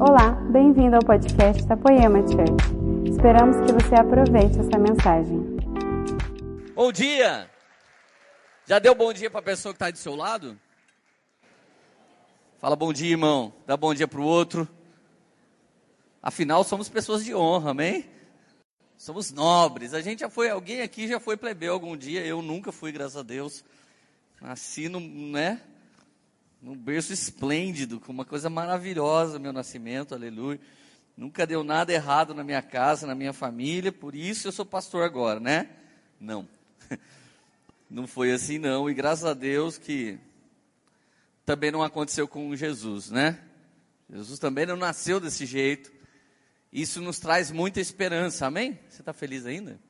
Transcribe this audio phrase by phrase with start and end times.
[0.00, 3.10] Olá, bem-vindo ao podcast da Poema Church.
[3.10, 5.56] Esperamos que você aproveite essa mensagem.
[6.72, 7.50] Bom dia!
[8.64, 10.56] Já deu bom dia para a pessoa que está do seu lado?
[12.58, 13.52] Fala bom dia, irmão.
[13.66, 14.68] Dá bom dia para o outro.
[16.22, 18.08] Afinal, somos pessoas de honra, amém?
[18.96, 19.94] Somos nobres.
[19.94, 22.24] A gente já foi, alguém aqui já foi plebeu algum dia.
[22.24, 23.64] Eu nunca fui, graças a Deus.
[24.40, 25.60] Nasci no, né?
[26.60, 30.60] Num berço esplêndido, com uma coisa maravilhosa, meu nascimento, aleluia.
[31.16, 35.04] Nunca deu nada errado na minha casa, na minha família, por isso eu sou pastor
[35.04, 35.70] agora, né?
[36.20, 36.48] Não.
[37.88, 40.18] Não foi assim não, e graças a Deus que
[41.46, 43.42] também não aconteceu com Jesus, né?
[44.10, 45.90] Jesus também não nasceu desse jeito.
[46.70, 48.78] Isso nos traz muita esperança, amém?
[48.90, 49.80] Você está feliz ainda?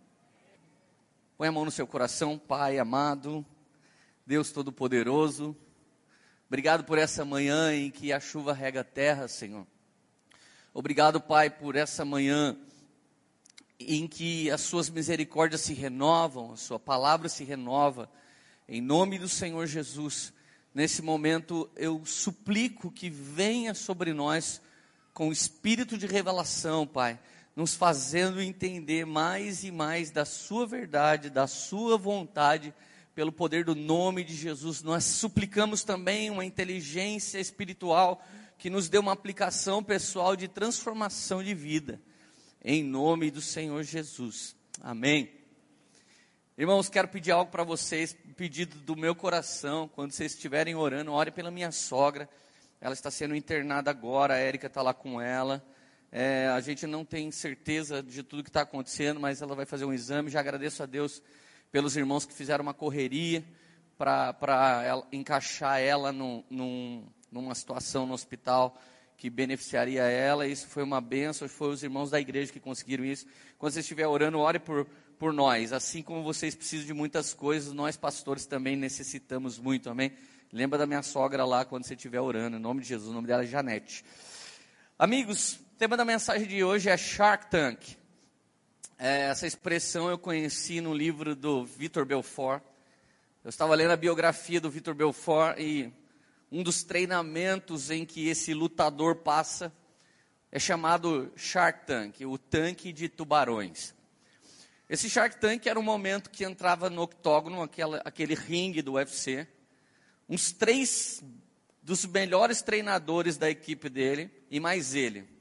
[1.36, 3.44] Põe a mão no seu coração, Pai amado,
[4.24, 5.56] Deus Todo-Poderoso.
[6.48, 9.66] Obrigado por essa manhã em que a chuva rega a terra, Senhor.
[10.72, 12.56] Obrigado, Pai, por essa manhã
[13.78, 18.10] em que as suas misericórdias se renovam, a sua palavra se renova.
[18.66, 20.32] Em nome do Senhor Jesus,
[20.74, 24.62] nesse momento eu suplico que venha sobre nós
[25.12, 27.20] com o espírito de revelação, Pai,
[27.54, 32.72] nos fazendo entender mais e mais da Sua verdade, da Sua vontade,
[33.18, 34.80] pelo poder do nome de Jesus.
[34.80, 38.24] Nós suplicamos também uma inteligência espiritual
[38.56, 42.00] que nos dê uma aplicação pessoal de transformação de vida,
[42.64, 44.54] em nome do Senhor Jesus.
[44.80, 45.32] Amém.
[46.56, 51.32] Irmãos, quero pedir algo para vocês, pedido do meu coração, quando vocês estiverem orando, ore
[51.32, 52.30] pela minha sogra.
[52.80, 55.60] Ela está sendo internada agora, a Érica está lá com ela.
[56.12, 59.84] É, a gente não tem certeza de tudo que está acontecendo, mas ela vai fazer
[59.84, 60.30] um exame.
[60.30, 61.20] Já agradeço a Deus
[61.70, 63.44] pelos irmãos que fizeram uma correria
[63.96, 68.80] para encaixar ela num, num, numa situação no hospital
[69.16, 70.46] que beneficiaria ela.
[70.46, 73.26] Isso foi uma benção, foi os irmãos da igreja que conseguiram isso.
[73.58, 74.86] Quando você estiver orando, ore por,
[75.18, 75.72] por nós.
[75.72, 80.12] Assim como vocês precisam de muitas coisas, nós pastores também necessitamos muito, amém?
[80.52, 83.10] Lembra da minha sogra lá quando você estiver orando, em nome de Jesus.
[83.10, 84.04] O nome dela é Janete.
[84.96, 87.97] Amigos, o tema da mensagem de hoje é Shark Tank.
[89.00, 92.60] É, essa expressão eu conheci no livro do Vitor Belfort.
[93.44, 95.92] Eu estava lendo a biografia do Vitor Belfort e
[96.50, 99.72] um dos treinamentos em que esse lutador passa
[100.50, 103.94] é chamado Shark Tank, o tanque de tubarões.
[104.90, 109.46] Esse Shark Tank era um momento que entrava no octógono, aquela, aquele ringue do UFC,
[110.28, 111.22] uns três
[111.80, 115.37] dos melhores treinadores da equipe dele e mais ele.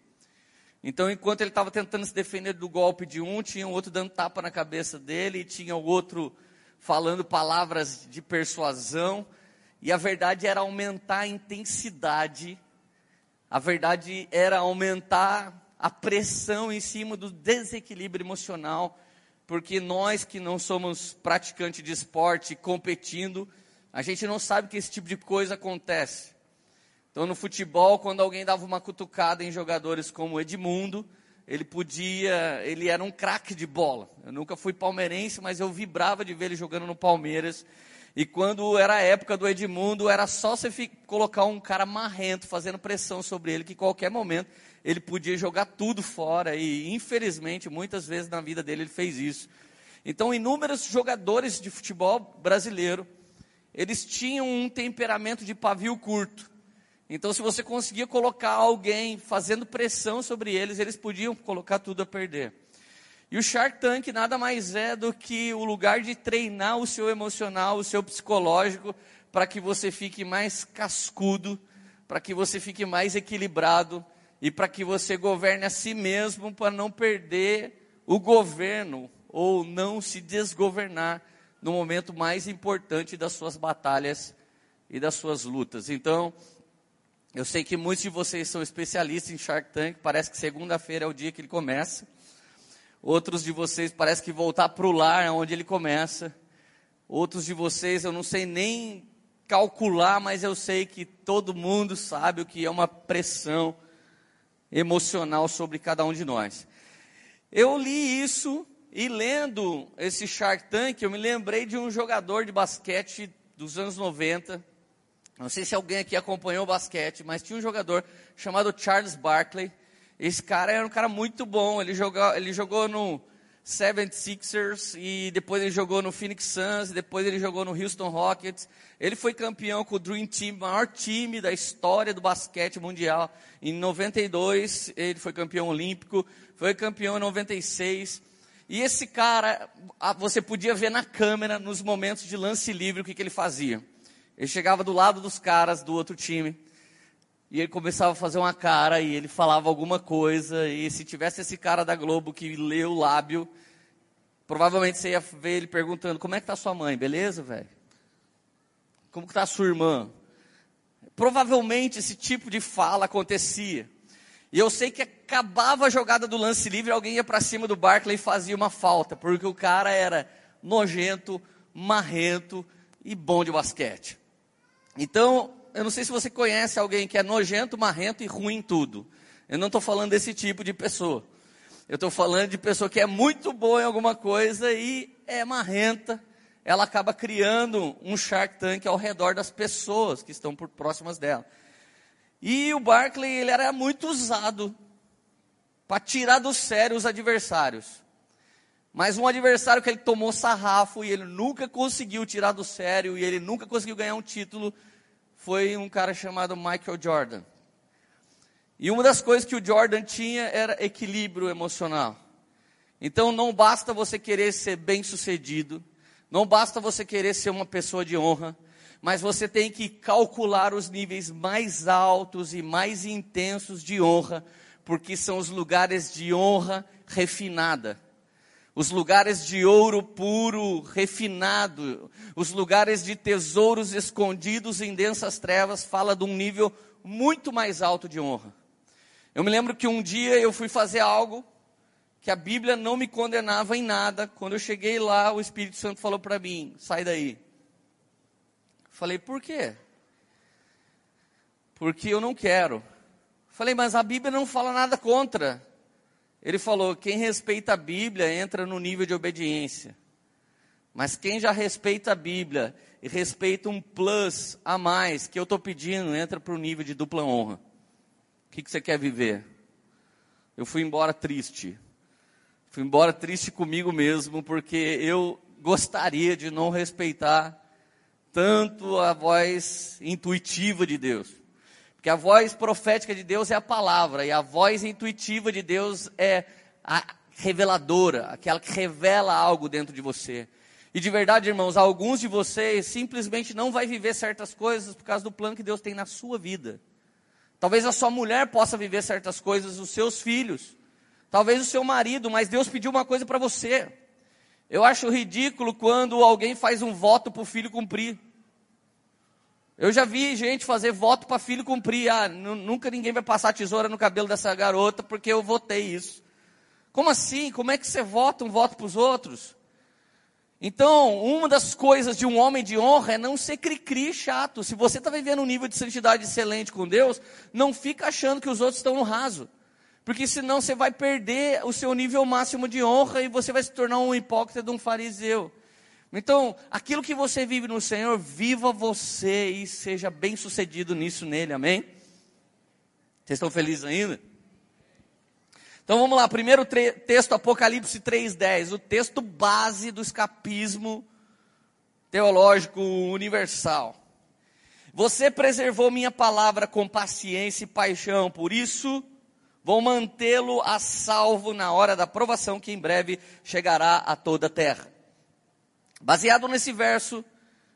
[0.84, 4.12] Então, enquanto ele estava tentando se defender do golpe de um, tinha o outro dando
[4.12, 6.36] tapa na cabeça dele, e tinha o outro
[6.80, 9.26] falando palavras de persuasão,
[9.82, 12.58] e a verdade era aumentar a intensidade,
[13.50, 19.00] a verdade era aumentar a pressão em cima do desequilíbrio emocional,
[19.46, 23.48] porque nós que não somos praticantes de esporte competindo,
[23.94, 26.37] a gente não sabe que esse tipo de coisa acontece.
[27.18, 31.04] Então, no futebol, quando alguém dava uma cutucada em jogadores como Edmundo,
[31.48, 34.08] ele podia, ele era um craque de bola.
[34.24, 37.66] Eu nunca fui palmeirense, mas eu vibrava de ver ele jogando no Palmeiras.
[38.16, 42.78] E quando era a época do Edmundo, era só você colocar um cara marrento, fazendo
[42.78, 44.52] pressão sobre ele, que qualquer momento
[44.86, 46.56] ele podia jogar tudo fora.
[46.56, 49.50] E infelizmente, muitas vezes na vida dele ele fez isso.
[50.06, 53.08] Então, inúmeros jogadores de futebol brasileiro
[53.74, 56.57] eles tinham um temperamento de pavio curto.
[57.10, 62.06] Então, se você conseguia colocar alguém fazendo pressão sobre eles, eles podiam colocar tudo a
[62.06, 62.54] perder.
[63.32, 67.10] E o Shark Tank nada mais é do que o lugar de treinar o seu
[67.10, 68.94] emocional, o seu psicológico,
[69.32, 71.60] para que você fique mais cascudo,
[72.08, 74.06] para que você fique mais equilibrado
[74.42, 80.02] e para que você governe a si mesmo para não perder o governo ou não
[80.02, 81.22] se desgovernar
[81.62, 84.34] no momento mais importante das suas batalhas
[84.90, 85.90] e das suas lutas.
[85.90, 86.34] Então,
[87.38, 91.08] eu sei que muitos de vocês são especialistas em Shark Tank, parece que segunda-feira é
[91.08, 92.08] o dia que ele começa.
[93.00, 96.36] Outros de vocês parece que voltar para o lar é onde ele começa.
[97.08, 99.08] Outros de vocês eu não sei nem
[99.48, 103.76] calcular, mas eu sei que todo mundo sabe o que é uma pressão
[104.72, 106.68] emocional sobre cada um de nós.
[107.52, 112.52] Eu li isso e lendo esse Shark Tank, eu me lembrei de um jogador de
[112.52, 114.77] basquete dos anos 90.
[115.38, 118.04] Não sei se alguém aqui acompanhou o basquete, mas tinha um jogador
[118.36, 119.72] chamado Charles Barkley.
[120.20, 121.80] Esse cara era um cara muito bom.
[121.80, 123.22] Ele jogou, ele jogou no
[123.64, 128.68] 76ers e depois ele jogou no Phoenix Suns, depois ele jogou no Houston Rockets.
[129.00, 133.32] Ele foi campeão com o Dream Team, maior time da história do basquete mundial.
[133.62, 136.26] Em 92 ele foi campeão olímpico,
[136.56, 138.24] foi campeão em 96.
[138.68, 139.70] E esse cara,
[140.18, 143.84] você podia ver na câmera, nos momentos de lance livre, o que, que ele fazia.
[144.38, 146.56] Ele chegava do lado dos caras do outro time,
[147.50, 150.68] e ele começava a fazer uma cara e ele falava alguma coisa.
[150.68, 153.48] E se tivesse esse cara da Globo que lê o lábio,
[154.46, 156.98] provavelmente você ia ver ele perguntando: Como é que tá sua mãe?
[156.98, 157.70] Beleza, velho?
[159.12, 160.12] Como que tá sua irmã?
[161.16, 163.90] Provavelmente esse tipo de fala acontecia.
[164.52, 167.76] E eu sei que acabava a jogada do lance livre, alguém ia para cima do
[167.76, 170.30] Barkley e fazia uma falta, porque o cara era
[170.62, 171.42] nojento,
[171.74, 172.66] marrento
[173.04, 174.18] e bom de basquete.
[174.98, 178.62] Então, eu não sei se você conhece alguém que é nojento, marrento e ruim em
[178.62, 179.06] tudo.
[179.48, 181.24] Eu não estou falando desse tipo de pessoa.
[181.88, 186.22] Eu estou falando de pessoa que é muito boa em alguma coisa e é marrenta.
[186.66, 191.46] Ela acaba criando um Shark Tank ao redor das pessoas que estão por próximas dela.
[192.42, 194.76] E o Barkley, ele era muito usado
[195.88, 198.04] para tirar do sério os adversários.
[198.98, 203.24] Mas um adversário que ele tomou sarrafo e ele nunca conseguiu tirar do sério e
[203.24, 204.74] ele nunca conseguiu ganhar um título
[205.36, 207.44] foi um cara chamado Michael Jordan.
[208.80, 212.18] E uma das coisas que o Jordan tinha era equilíbrio emocional.
[213.00, 215.84] Então não basta você querer ser bem-sucedido,
[216.32, 218.58] não basta você querer ser uma pessoa de honra,
[219.00, 224.44] mas você tem que calcular os níveis mais altos e mais intensos de honra,
[224.84, 228.07] porque são os lugares de honra refinada
[228.78, 236.16] os lugares de ouro puro, refinado, os lugares de tesouros escondidos em densas trevas, fala
[236.16, 236.72] de um nível
[237.04, 238.54] muito mais alto de honra.
[239.34, 241.44] Eu me lembro que um dia eu fui fazer algo
[242.22, 244.28] que a Bíblia não me condenava em nada.
[244.28, 247.36] Quando eu cheguei lá, o Espírito Santo falou para mim: sai daí.
[248.92, 249.76] Falei, por quê?
[251.74, 252.84] Porque eu não quero.
[253.50, 255.66] Falei, mas a Bíblia não fala nada contra.
[256.48, 259.98] Ele falou: quem respeita a Bíblia entra no nível de obediência.
[260.94, 262.74] Mas quem já respeita a Bíblia
[263.04, 266.94] e respeita um plus a mais que eu estou pedindo, entra para o nível de
[266.94, 267.56] dupla honra.
[267.56, 269.44] O que, que você quer viver?
[270.56, 271.78] Eu fui embora triste.
[272.70, 277.62] Fui embora triste comigo mesmo, porque eu gostaria de não respeitar
[278.32, 281.30] tanto a voz intuitiva de Deus.
[282.08, 286.10] Porque a voz profética de Deus é a palavra, e a voz intuitiva de Deus
[286.18, 286.46] é
[286.82, 290.48] a reveladora, aquela que revela algo dentro de você.
[290.94, 295.22] E de verdade, irmãos, alguns de vocês simplesmente não vai viver certas coisas por causa
[295.22, 296.80] do plano que Deus tem na sua vida.
[297.60, 300.78] Talvez a sua mulher possa viver certas coisas, os seus filhos,
[301.30, 303.92] talvez o seu marido, mas Deus pediu uma coisa para você.
[304.70, 308.18] Eu acho ridículo quando alguém faz um voto para o filho cumprir.
[309.78, 312.10] Eu já vi gente fazer voto para filho cumprir.
[312.10, 316.24] Ah, nunca ninguém vai passar tesoura no cabelo dessa garota porque eu votei isso.
[316.92, 317.52] Como assim?
[317.52, 319.56] Como é que você vota um voto para os outros?
[320.60, 324.64] Então, uma das coisas de um homem de honra é não ser cri-cri chato.
[324.64, 327.22] Se você está vivendo um nível de santidade excelente com Deus,
[327.54, 329.48] não fica achando que os outros estão no raso.
[330.04, 333.72] Porque senão você vai perder o seu nível máximo de honra e você vai se
[333.72, 335.52] tornar um hipócrita de um fariseu.
[336.12, 341.54] Então, aquilo que você vive no Senhor, viva você e seja bem sucedido nisso nele,
[341.54, 341.82] amém?
[343.26, 344.20] Vocês estão felizes ainda?
[345.84, 351.06] Então vamos lá, primeiro texto, Apocalipse 3,10, o texto base do escapismo
[352.12, 353.96] teológico universal.
[354.94, 359.04] Você preservou minha palavra com paciência e paixão, por isso
[359.64, 364.50] vou mantê-lo a salvo na hora da provação que em breve chegará a toda a
[364.50, 364.97] terra.
[366.02, 367.24] Baseado nesse verso,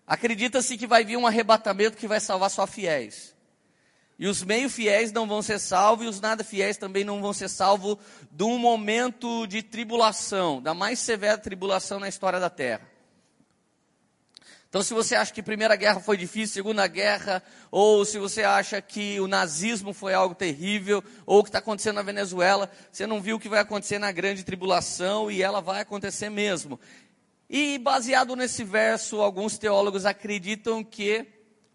[0.06, 3.36] acredita-se que vai vir um arrebatamento que vai salvar só fiéis.
[4.20, 7.34] E os meio fiéis não vão ser salvos, e os nada fiéis também não vão
[7.34, 7.98] ser salvos
[8.30, 12.88] de um momento de tribulação, da mais severa tribulação na história da terra.
[14.70, 18.44] Então, se você acha que a Primeira Guerra foi difícil, Segunda Guerra, ou se você
[18.44, 23.06] acha que o nazismo foi algo terrível, ou o que está acontecendo na Venezuela, você
[23.06, 26.80] não viu o que vai acontecer na grande tribulação, e ela vai acontecer mesmo.
[27.54, 31.28] E baseado nesse verso, alguns teólogos acreditam que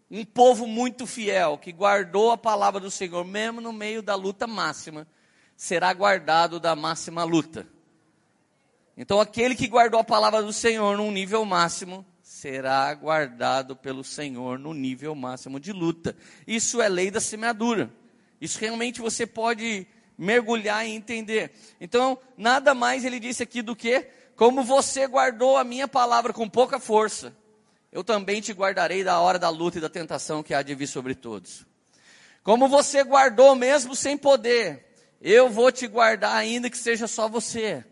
[0.09, 4.47] um povo muito fiel, que guardou a palavra do Senhor, mesmo no meio da luta
[4.47, 5.07] máxima,
[5.55, 7.67] será guardado da máxima luta.
[8.97, 14.57] Então, aquele que guardou a palavra do Senhor num nível máximo, será guardado pelo Senhor
[14.57, 16.17] no nível máximo de luta.
[16.47, 17.93] Isso é lei da semeadura.
[18.41, 19.85] Isso realmente você pode
[20.17, 21.51] mergulhar e entender.
[21.79, 24.07] Então, nada mais ele disse aqui do que,
[24.37, 27.35] como você guardou a minha palavra com pouca força,
[27.91, 30.85] eu também te guardarei da hora da luta e da tentação que há de vir
[30.85, 31.65] sobre todos.
[32.43, 34.85] Como você guardou mesmo sem poder,
[35.19, 37.83] eu vou te guardar ainda que seja só você.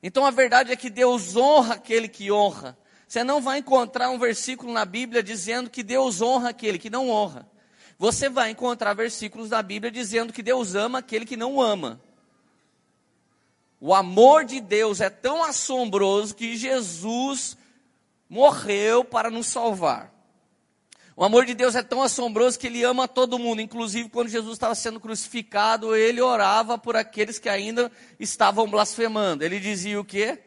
[0.00, 2.78] Então a verdade é que Deus honra aquele que honra.
[3.08, 7.10] Você não vai encontrar um versículo na Bíblia dizendo que Deus honra aquele que não
[7.10, 7.50] honra.
[7.98, 12.00] Você vai encontrar versículos na Bíblia dizendo que Deus ama aquele que não ama.
[13.80, 17.56] O amor de Deus é tão assombroso que Jesus
[18.28, 20.12] morreu para nos salvar.
[21.14, 24.52] O amor de Deus é tão assombroso que ele ama todo mundo, inclusive quando Jesus
[24.52, 27.90] estava sendo crucificado, ele orava por aqueles que ainda
[28.20, 29.42] estavam blasfemando.
[29.42, 30.38] Ele dizia o quê?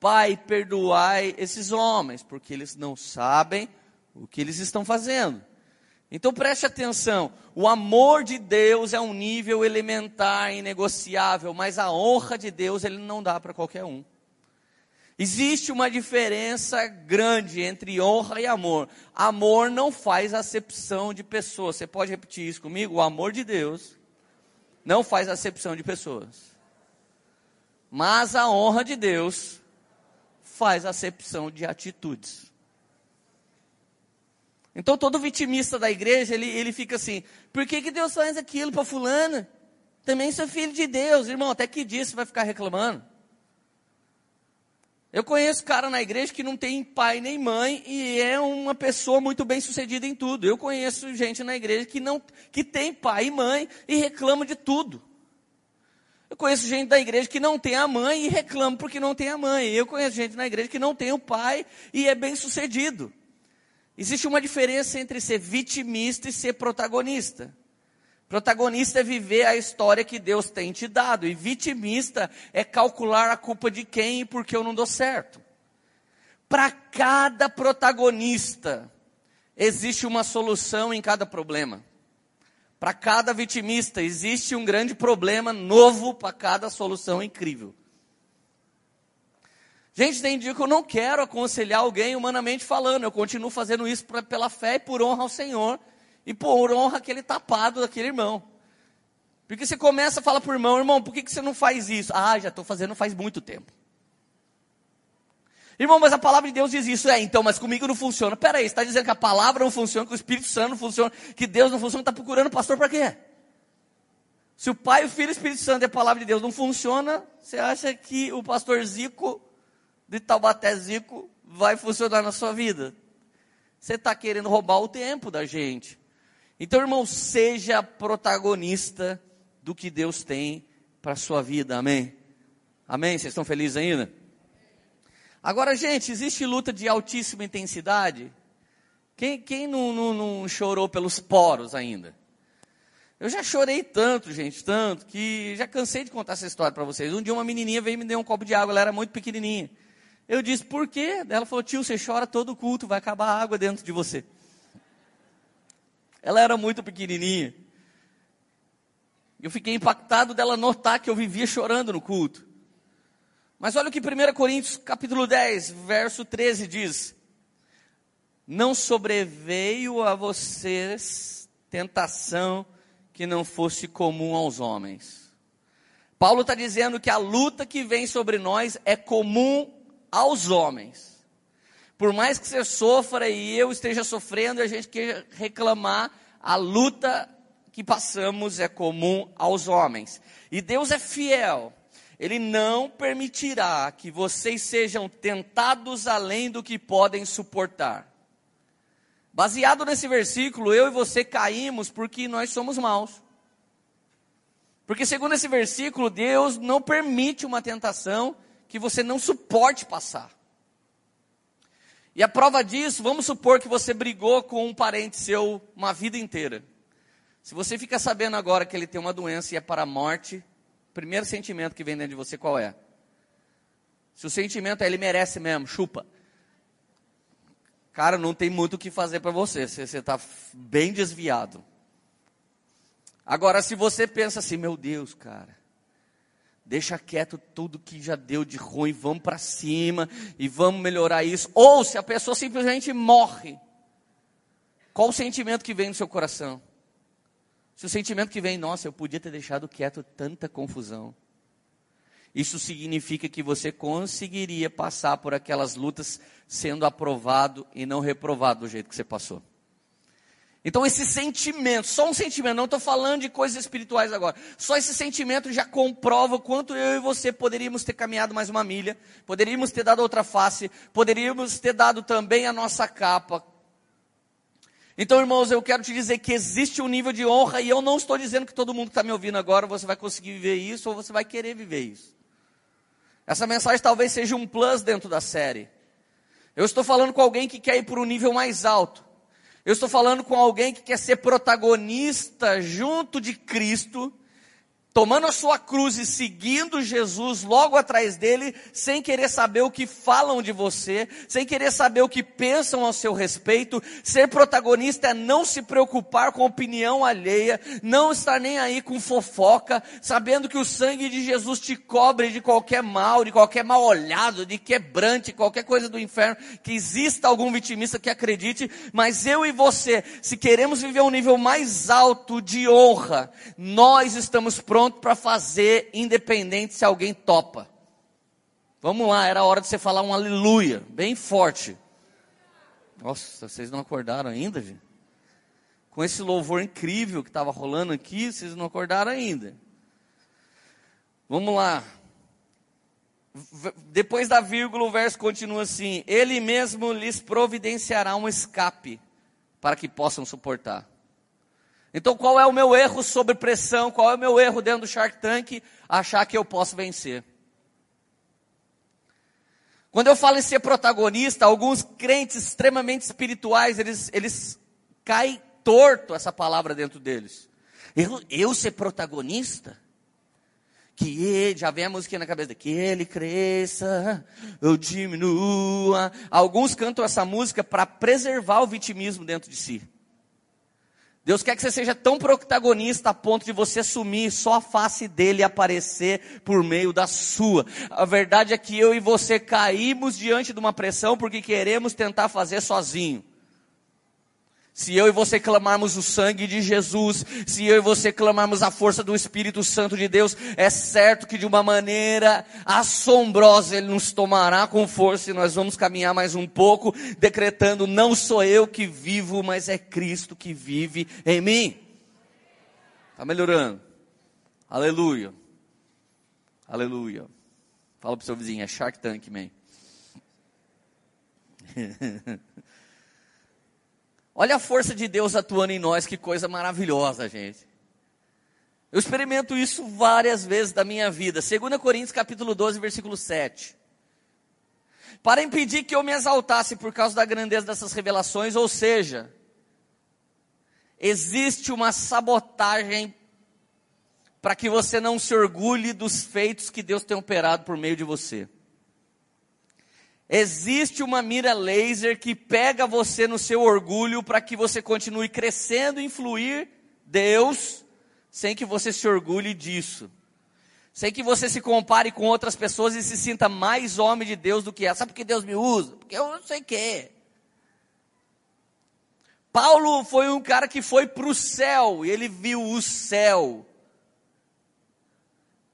[0.00, 3.68] Pai, perdoai esses homens, porque eles não sabem
[4.14, 5.44] o que eles estão fazendo.
[6.10, 12.38] Então preste atenção, o amor de Deus é um nível elementar, inegociável, mas a honra
[12.38, 14.04] de Deus ele não dá para qualquer um.
[15.18, 18.88] Existe uma diferença grande entre honra e amor.
[19.14, 21.76] Amor não faz acepção de pessoas.
[21.76, 22.96] Você pode repetir isso comigo?
[22.96, 23.96] O amor de Deus
[24.84, 26.54] não faz acepção de pessoas.
[27.90, 29.60] Mas a honra de Deus
[30.42, 32.52] faz acepção de atitudes.
[34.78, 38.70] Então todo vitimista da igreja, ele, ele fica assim, por que, que Deus faz aquilo
[38.70, 39.48] para fulana?
[40.04, 43.02] Também sou filho de Deus, irmão, até que dia você vai ficar reclamando?
[45.10, 49.18] Eu conheço cara na igreja que não tem pai nem mãe e é uma pessoa
[49.18, 50.46] muito bem sucedida em tudo.
[50.46, 52.20] Eu conheço gente na igreja que não
[52.52, 55.02] que tem pai e mãe e reclama de tudo.
[56.28, 59.30] Eu conheço gente da igreja que não tem a mãe e reclama porque não tem
[59.30, 59.70] a mãe.
[59.70, 61.64] Eu conheço gente na igreja que não tem o pai
[61.94, 63.10] e é bem sucedido.
[63.98, 67.56] Existe uma diferença entre ser vitimista e ser protagonista.
[68.28, 73.36] Protagonista é viver a história que Deus tem te dado, e vitimista é calcular a
[73.36, 75.40] culpa de quem e por que eu não dou certo.
[76.48, 78.92] Para cada protagonista,
[79.56, 81.84] existe uma solução em cada problema.
[82.78, 87.74] Para cada vitimista, existe um grande problema novo para cada solução incrível.
[89.98, 94.04] Gente, tem dia que eu não quero aconselhar alguém humanamente falando, eu continuo fazendo isso
[94.04, 95.80] pra, pela fé e por honra ao Senhor
[96.26, 98.42] e por honra aquele tapado daquele irmão.
[99.48, 101.88] Porque você começa a falar para o irmão, irmão, por que, que você não faz
[101.88, 102.12] isso?
[102.14, 103.72] Ah, já estou fazendo faz muito tempo.
[105.78, 107.08] Irmão, mas a palavra de Deus diz isso.
[107.08, 108.36] É, então, mas comigo não funciona.
[108.36, 111.10] Peraí, você está dizendo que a palavra não funciona, que o Espírito Santo não funciona,
[111.34, 113.16] que Deus não funciona, está procurando pastor para quê?
[114.58, 116.52] Se o Pai, o Filho e o Espírito Santo e a palavra de Deus não
[116.52, 119.40] funciona, você acha que o pastor Zico,
[120.08, 122.94] de Taubaté Zico, vai funcionar na sua vida?
[123.78, 125.98] Você está querendo roubar o tempo da gente.
[126.58, 129.22] Então, irmão, seja protagonista
[129.62, 130.66] do que Deus tem
[131.02, 132.16] para a sua vida, amém?
[132.88, 133.18] Amém?
[133.18, 134.10] Vocês estão felizes ainda?
[135.42, 138.32] Agora, gente, existe luta de altíssima intensidade?
[139.16, 142.14] Quem, quem não, não, não chorou pelos poros ainda?
[143.18, 147.14] Eu já chorei tanto, gente, tanto, que já cansei de contar essa história para vocês.
[147.14, 149.10] Um dia uma menininha veio e me deu um copo de água, ela era muito
[149.10, 149.70] pequenininha.
[150.28, 151.24] Eu disse, por quê?
[151.28, 154.24] Ela falou, tio, você chora todo culto, vai acabar a água dentro de você.
[156.20, 157.54] Ela era muito pequenininha.
[159.40, 162.44] Eu fiquei impactado dela notar que eu vivia chorando no culto.
[163.58, 167.14] Mas olha o que 1 Coríntios capítulo 10, verso 13 diz:
[168.46, 172.66] Não sobreveio a vocês tentação
[173.12, 175.32] que não fosse comum aos homens.
[176.18, 179.75] Paulo está dizendo que a luta que vem sobre nós é comum
[180.16, 181.14] aos homens.
[181.98, 187.28] Por mais que você sofra e eu esteja sofrendo, a gente quer reclamar, a luta
[187.70, 190.20] que passamos é comum aos homens.
[190.50, 191.70] E Deus é fiel.
[192.18, 198.10] Ele não permitirá que vocês sejam tentados além do que podem suportar.
[199.34, 203.22] Baseado nesse versículo, eu e você caímos porque nós somos maus.
[204.86, 208.34] Porque, segundo esse versículo, Deus não permite uma tentação
[208.68, 210.30] que você não suporte passar.
[212.14, 216.16] E a prova disso, vamos supor que você brigou com um parente seu uma vida
[216.16, 216.64] inteira.
[217.42, 220.42] Se você fica sabendo agora que ele tem uma doença e é para a morte,
[220.90, 222.74] o primeiro sentimento que vem dentro de você qual é?
[224.14, 226.06] Se o sentimento é ele merece mesmo, chupa.
[227.92, 230.18] Cara, não tem muito o que fazer para você, você está
[230.52, 231.62] bem desviado.
[233.24, 235.56] Agora, se você pensa assim, meu Deus, cara,
[236.66, 241.48] Deixa quieto tudo que já deu de ruim, vamos para cima e vamos melhorar isso.
[241.54, 243.56] Ou se a pessoa simplesmente morre,
[244.92, 246.60] qual o sentimento que vem no seu coração?
[247.76, 251.14] Se o sentimento que vem, nossa, eu podia ter deixado quieto tanta confusão.
[252.34, 258.68] Isso significa que você conseguiria passar por aquelas lutas sendo aprovado e não reprovado do
[258.68, 259.40] jeito que você passou.
[260.68, 264.92] Então esse sentimento, só um sentimento, não estou falando de coisas espirituais agora, só esse
[264.92, 269.70] sentimento já comprova o quanto eu e você poderíamos ter caminhado mais uma milha, poderíamos
[269.70, 273.46] ter dado outra face, poderíamos ter dado também a nossa capa.
[274.98, 277.96] Então, irmãos, eu quero te dizer que existe um nível de honra, e eu não
[277.96, 280.88] estou dizendo que todo mundo que está me ouvindo agora você vai conseguir viver isso
[280.88, 282.12] ou você vai querer viver isso.
[283.24, 285.68] Essa mensagem talvez seja um plus dentro da série.
[286.56, 289.05] Eu estou falando com alguém que quer ir para um nível mais alto.
[289.66, 294.12] Eu estou falando com alguém que quer ser protagonista junto de Cristo
[294.96, 299.86] tomando a sua cruz e seguindo Jesus logo atrás dele, sem querer saber o que
[299.86, 303.82] falam de você, sem querer saber o que pensam ao seu respeito.
[304.02, 309.82] Ser protagonista é não se preocupar com opinião alheia, não estar nem aí com fofoca,
[310.00, 314.46] sabendo que o sangue de Jesus te cobre de qualquer mal, de qualquer mal olhado,
[314.46, 319.52] de quebrante, qualquer coisa do inferno, que exista algum vitimista que acredite, mas eu e
[319.52, 325.14] você, se queremos viver um nível mais alto de honra, nós estamos prontos pronto para
[325.14, 327.68] fazer, independente se alguém topa.
[328.80, 331.76] Vamos lá, era hora de você falar um aleluia, bem forte.
[333.02, 334.80] Nossa, vocês não acordaram ainda, gente?
[335.90, 339.56] Com esse louvor incrível que estava rolando aqui, vocês não acordaram ainda.
[341.28, 341.82] Vamos lá.
[343.88, 349.00] Depois da vírgula, o verso continua assim: Ele mesmo lhes providenciará um escape
[349.60, 350.88] para que possam suportar.
[351.96, 353.90] Então, qual é o meu erro sobre pressão?
[353.90, 355.62] Qual é o meu erro dentro do Shark Tank?
[355.88, 357.24] Achar que eu posso vencer.
[359.90, 364.58] Quando eu falo em ser protagonista, alguns crentes extremamente espirituais, eles, eles
[365.06, 367.48] caem torto essa palavra dentro deles.
[367.96, 369.80] Eu, eu ser protagonista?
[370.94, 374.22] Que ele, já vem a música na cabeça, que ele cresça,
[374.60, 376.12] eu diminua.
[376.30, 379.95] Alguns cantam essa música para preservar o vitimismo dentro de si.
[381.26, 385.08] Deus quer que você seja tão protagonista a ponto de você assumir só a face
[385.08, 387.66] dele aparecer por meio da sua.
[387.90, 392.28] A verdade é que eu e você caímos diante de uma pressão porque queremos tentar
[392.28, 393.24] fazer sozinho.
[394.76, 398.70] Se eu e você clamarmos o sangue de Jesus, se eu e você clamarmos a
[398.70, 404.12] força do Espírito Santo de Deus, é certo que de uma maneira assombrosa Ele nos
[404.12, 408.86] tomará com força e nós vamos caminhar mais um pouco, decretando: não sou eu que
[408.86, 411.80] vivo, mas é Cristo que vive em mim.
[413.12, 413.80] Está melhorando.
[414.68, 415.32] Aleluia.
[416.68, 417.24] Aleluia.
[417.98, 419.48] Fala para o seu vizinho, é Shark Tank, man.
[424.38, 427.66] Olha a força de Deus atuando em nós, que coisa maravilhosa, gente.
[428.92, 431.40] Eu experimento isso várias vezes da minha vida.
[431.40, 433.74] 2 Coríntios capítulo 12, versículo 7.
[435.22, 439.32] Para impedir que eu me exaltasse por causa da grandeza dessas revelações, ou seja,
[441.00, 443.14] existe uma sabotagem
[444.42, 448.04] para que você não se orgulhe dos feitos que Deus tem operado por meio de
[448.04, 448.46] você.
[450.28, 456.00] Existe uma mira laser que pega você no seu orgulho para que você continue crescendo
[456.00, 456.68] e influir
[457.04, 457.84] Deus
[458.30, 460.10] sem que você se orgulhe disso.
[460.92, 464.64] Sem que você se compare com outras pessoas e se sinta mais homem de Deus
[464.64, 464.94] do que ela.
[464.96, 465.92] Sabe por que Deus me usa?
[465.92, 467.10] Porque eu não sei o que.
[469.52, 473.64] Paulo foi um cara que foi para o céu e ele viu o céu.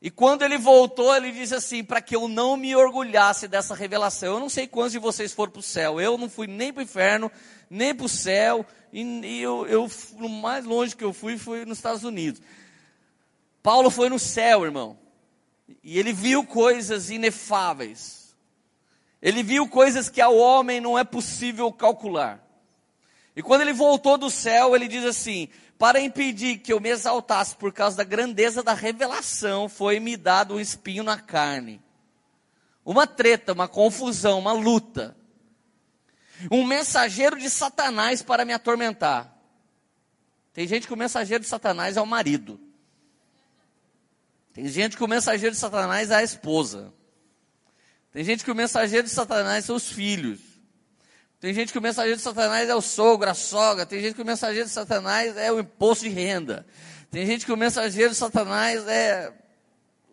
[0.05, 4.35] E quando ele voltou, ele disse assim: para que eu não me orgulhasse dessa revelação.
[4.35, 6.01] Eu não sei quantos de vocês foram para o céu.
[6.01, 7.31] Eu não fui nem para o inferno,
[7.71, 8.67] nem para o céu.
[8.93, 12.43] E, e eu, eu, o mais longe que eu fui foi nos Estados Unidos.
[13.63, 14.99] Paulo foi no céu, irmão.
[15.85, 18.35] E ele viu coisas inefáveis.
[19.23, 22.45] Ele viu coisas que ao homem não é possível calcular.
[23.37, 25.49] E quando ele voltou do céu, ele diz assim:
[25.83, 30.61] para impedir que eu me exaltasse por causa da grandeza da revelação, foi-me dado um
[30.61, 31.83] espinho na carne.
[32.85, 35.17] Uma treta, uma confusão, uma luta.
[36.53, 39.37] Um mensageiro de Satanás para me atormentar.
[40.53, 42.61] Tem gente que o mensageiro de Satanás é o marido.
[44.53, 46.95] Tem gente que o mensageiro de Satanás é a esposa.
[48.13, 50.52] Tem gente que o mensageiro de Satanás são os filhos.
[51.43, 53.85] Tem gente que o mensageiro de Satanás é o sogro, a sogra.
[53.85, 56.65] Tem gente que o mensageiro de Satanás é o imposto de renda.
[57.11, 59.35] Tem gente que o mensageiro de Satanás é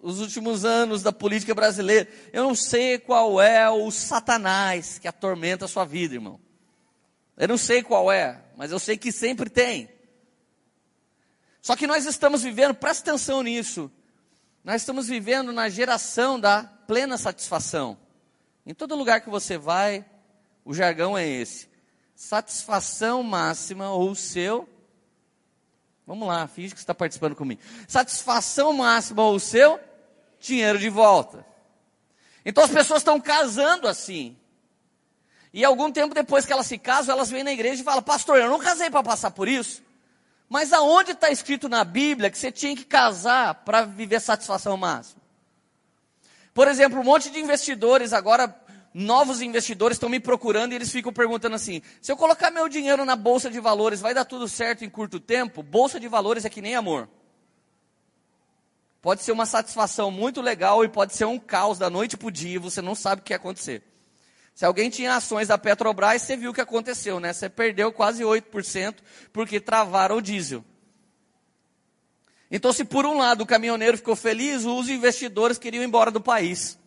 [0.01, 2.09] os últimos anos da política brasileira.
[2.33, 6.39] Eu não sei qual é o Satanás que atormenta a sua vida, irmão.
[7.37, 9.87] Eu não sei qual é, mas eu sei que sempre tem.
[11.61, 13.91] Só que nós estamos vivendo, presta atenção nisso,
[14.63, 17.99] nós estamos vivendo na geração da plena satisfação.
[18.65, 20.03] Em todo lugar que você vai,
[20.69, 21.67] o jargão é esse:
[22.15, 24.69] satisfação máxima ou seu.
[26.05, 27.59] Vamos lá, finge que você está participando comigo.
[27.87, 29.79] Satisfação máxima ou seu
[30.39, 31.43] dinheiro de volta.
[32.45, 34.37] Então as pessoas estão casando assim.
[35.51, 38.37] E algum tempo depois que elas se casam, elas vêm na igreja e falam: Pastor,
[38.37, 39.81] eu não casei para passar por isso.
[40.47, 45.19] Mas aonde está escrito na Bíblia que você tinha que casar para viver satisfação máxima?
[46.53, 48.55] Por exemplo, um monte de investidores agora,
[48.93, 53.05] novos investidores estão me procurando e eles ficam perguntando assim: se eu colocar meu dinheiro
[53.05, 55.63] na bolsa de valores, vai dar tudo certo em curto tempo?
[55.63, 57.09] Bolsa de valores é que nem amor.
[59.01, 62.31] Pode ser uma satisfação muito legal e pode ser um caos da noite para o
[62.31, 63.81] dia, você não sabe o que ia acontecer.
[64.53, 67.31] Se alguém tinha ações da Petrobras, você viu o que aconteceu, né?
[67.31, 68.95] Você perdeu quase 8%
[69.31, 70.65] porque travaram o diesel.
[72.51, 76.19] Então, se por um lado o caminhoneiro ficou feliz, os investidores queriam ir embora do
[76.19, 76.77] país.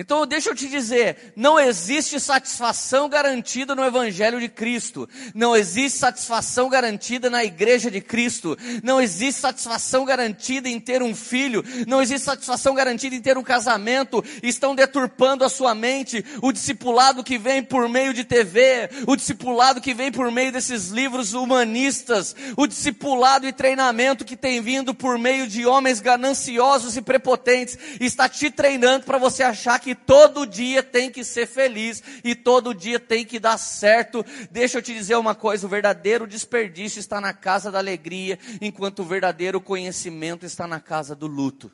[0.00, 5.98] Então, deixa eu te dizer, não existe satisfação garantida no Evangelho de Cristo, não existe
[5.98, 12.00] satisfação garantida na Igreja de Cristo, não existe satisfação garantida em ter um filho, não
[12.00, 17.36] existe satisfação garantida em ter um casamento, estão deturpando a sua mente, o discipulado que
[17.36, 22.66] vem por meio de TV, o discipulado que vem por meio desses livros humanistas, o
[22.66, 28.50] discipulado e treinamento que tem vindo por meio de homens gananciosos e prepotentes, está te
[28.50, 33.00] treinando para você achar que que todo dia tem que ser feliz e todo dia
[33.00, 34.24] tem que dar certo.
[34.48, 39.00] Deixa eu te dizer uma coisa: o verdadeiro desperdício está na casa da alegria, enquanto
[39.00, 41.72] o verdadeiro conhecimento está na casa do luto.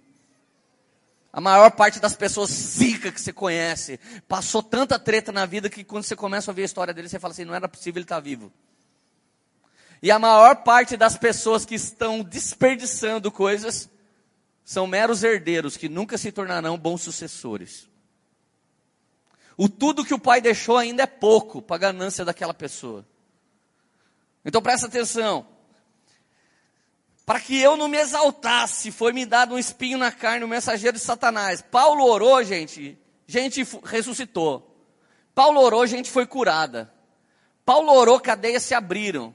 [1.30, 5.84] A maior parte das pessoas zica que você conhece passou tanta treta na vida que
[5.84, 8.06] quando você começa a ouvir a história dele, você fala assim: não era possível ele
[8.06, 8.50] estar vivo.
[10.02, 13.90] E a maior parte das pessoas que estão desperdiçando coisas
[14.64, 17.94] são meros herdeiros que nunca se tornarão bons sucessores.
[19.56, 23.06] O tudo que o pai deixou ainda é pouco para a ganância daquela pessoa.
[24.44, 25.46] Então presta atenção.
[27.24, 30.50] Para que eu não me exaltasse, foi me dado um espinho na carne, o um
[30.50, 31.62] mensageiro de Satanás.
[31.62, 34.76] Paulo orou, gente, gente ressuscitou.
[35.34, 36.92] Paulo orou, gente foi curada.
[37.64, 39.34] Paulo orou, cadeias se abriram.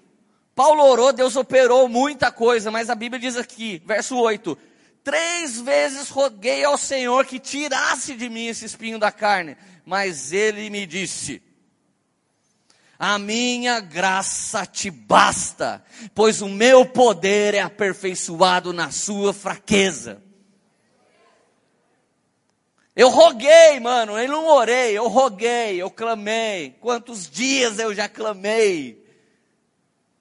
[0.55, 4.57] Paulo orou, Deus operou muita coisa, mas a Bíblia diz aqui, verso 8:
[5.03, 10.69] Três vezes roguei ao Senhor que tirasse de mim esse espinho da carne mas ele
[10.69, 11.41] me disse:
[12.97, 20.21] A minha graça te basta, pois o meu poder é aperfeiçoado na sua fraqueza.
[22.95, 26.75] Eu roguei, mano, eu não orei, eu roguei, eu clamei.
[26.81, 29.01] Quantos dias eu já clamei?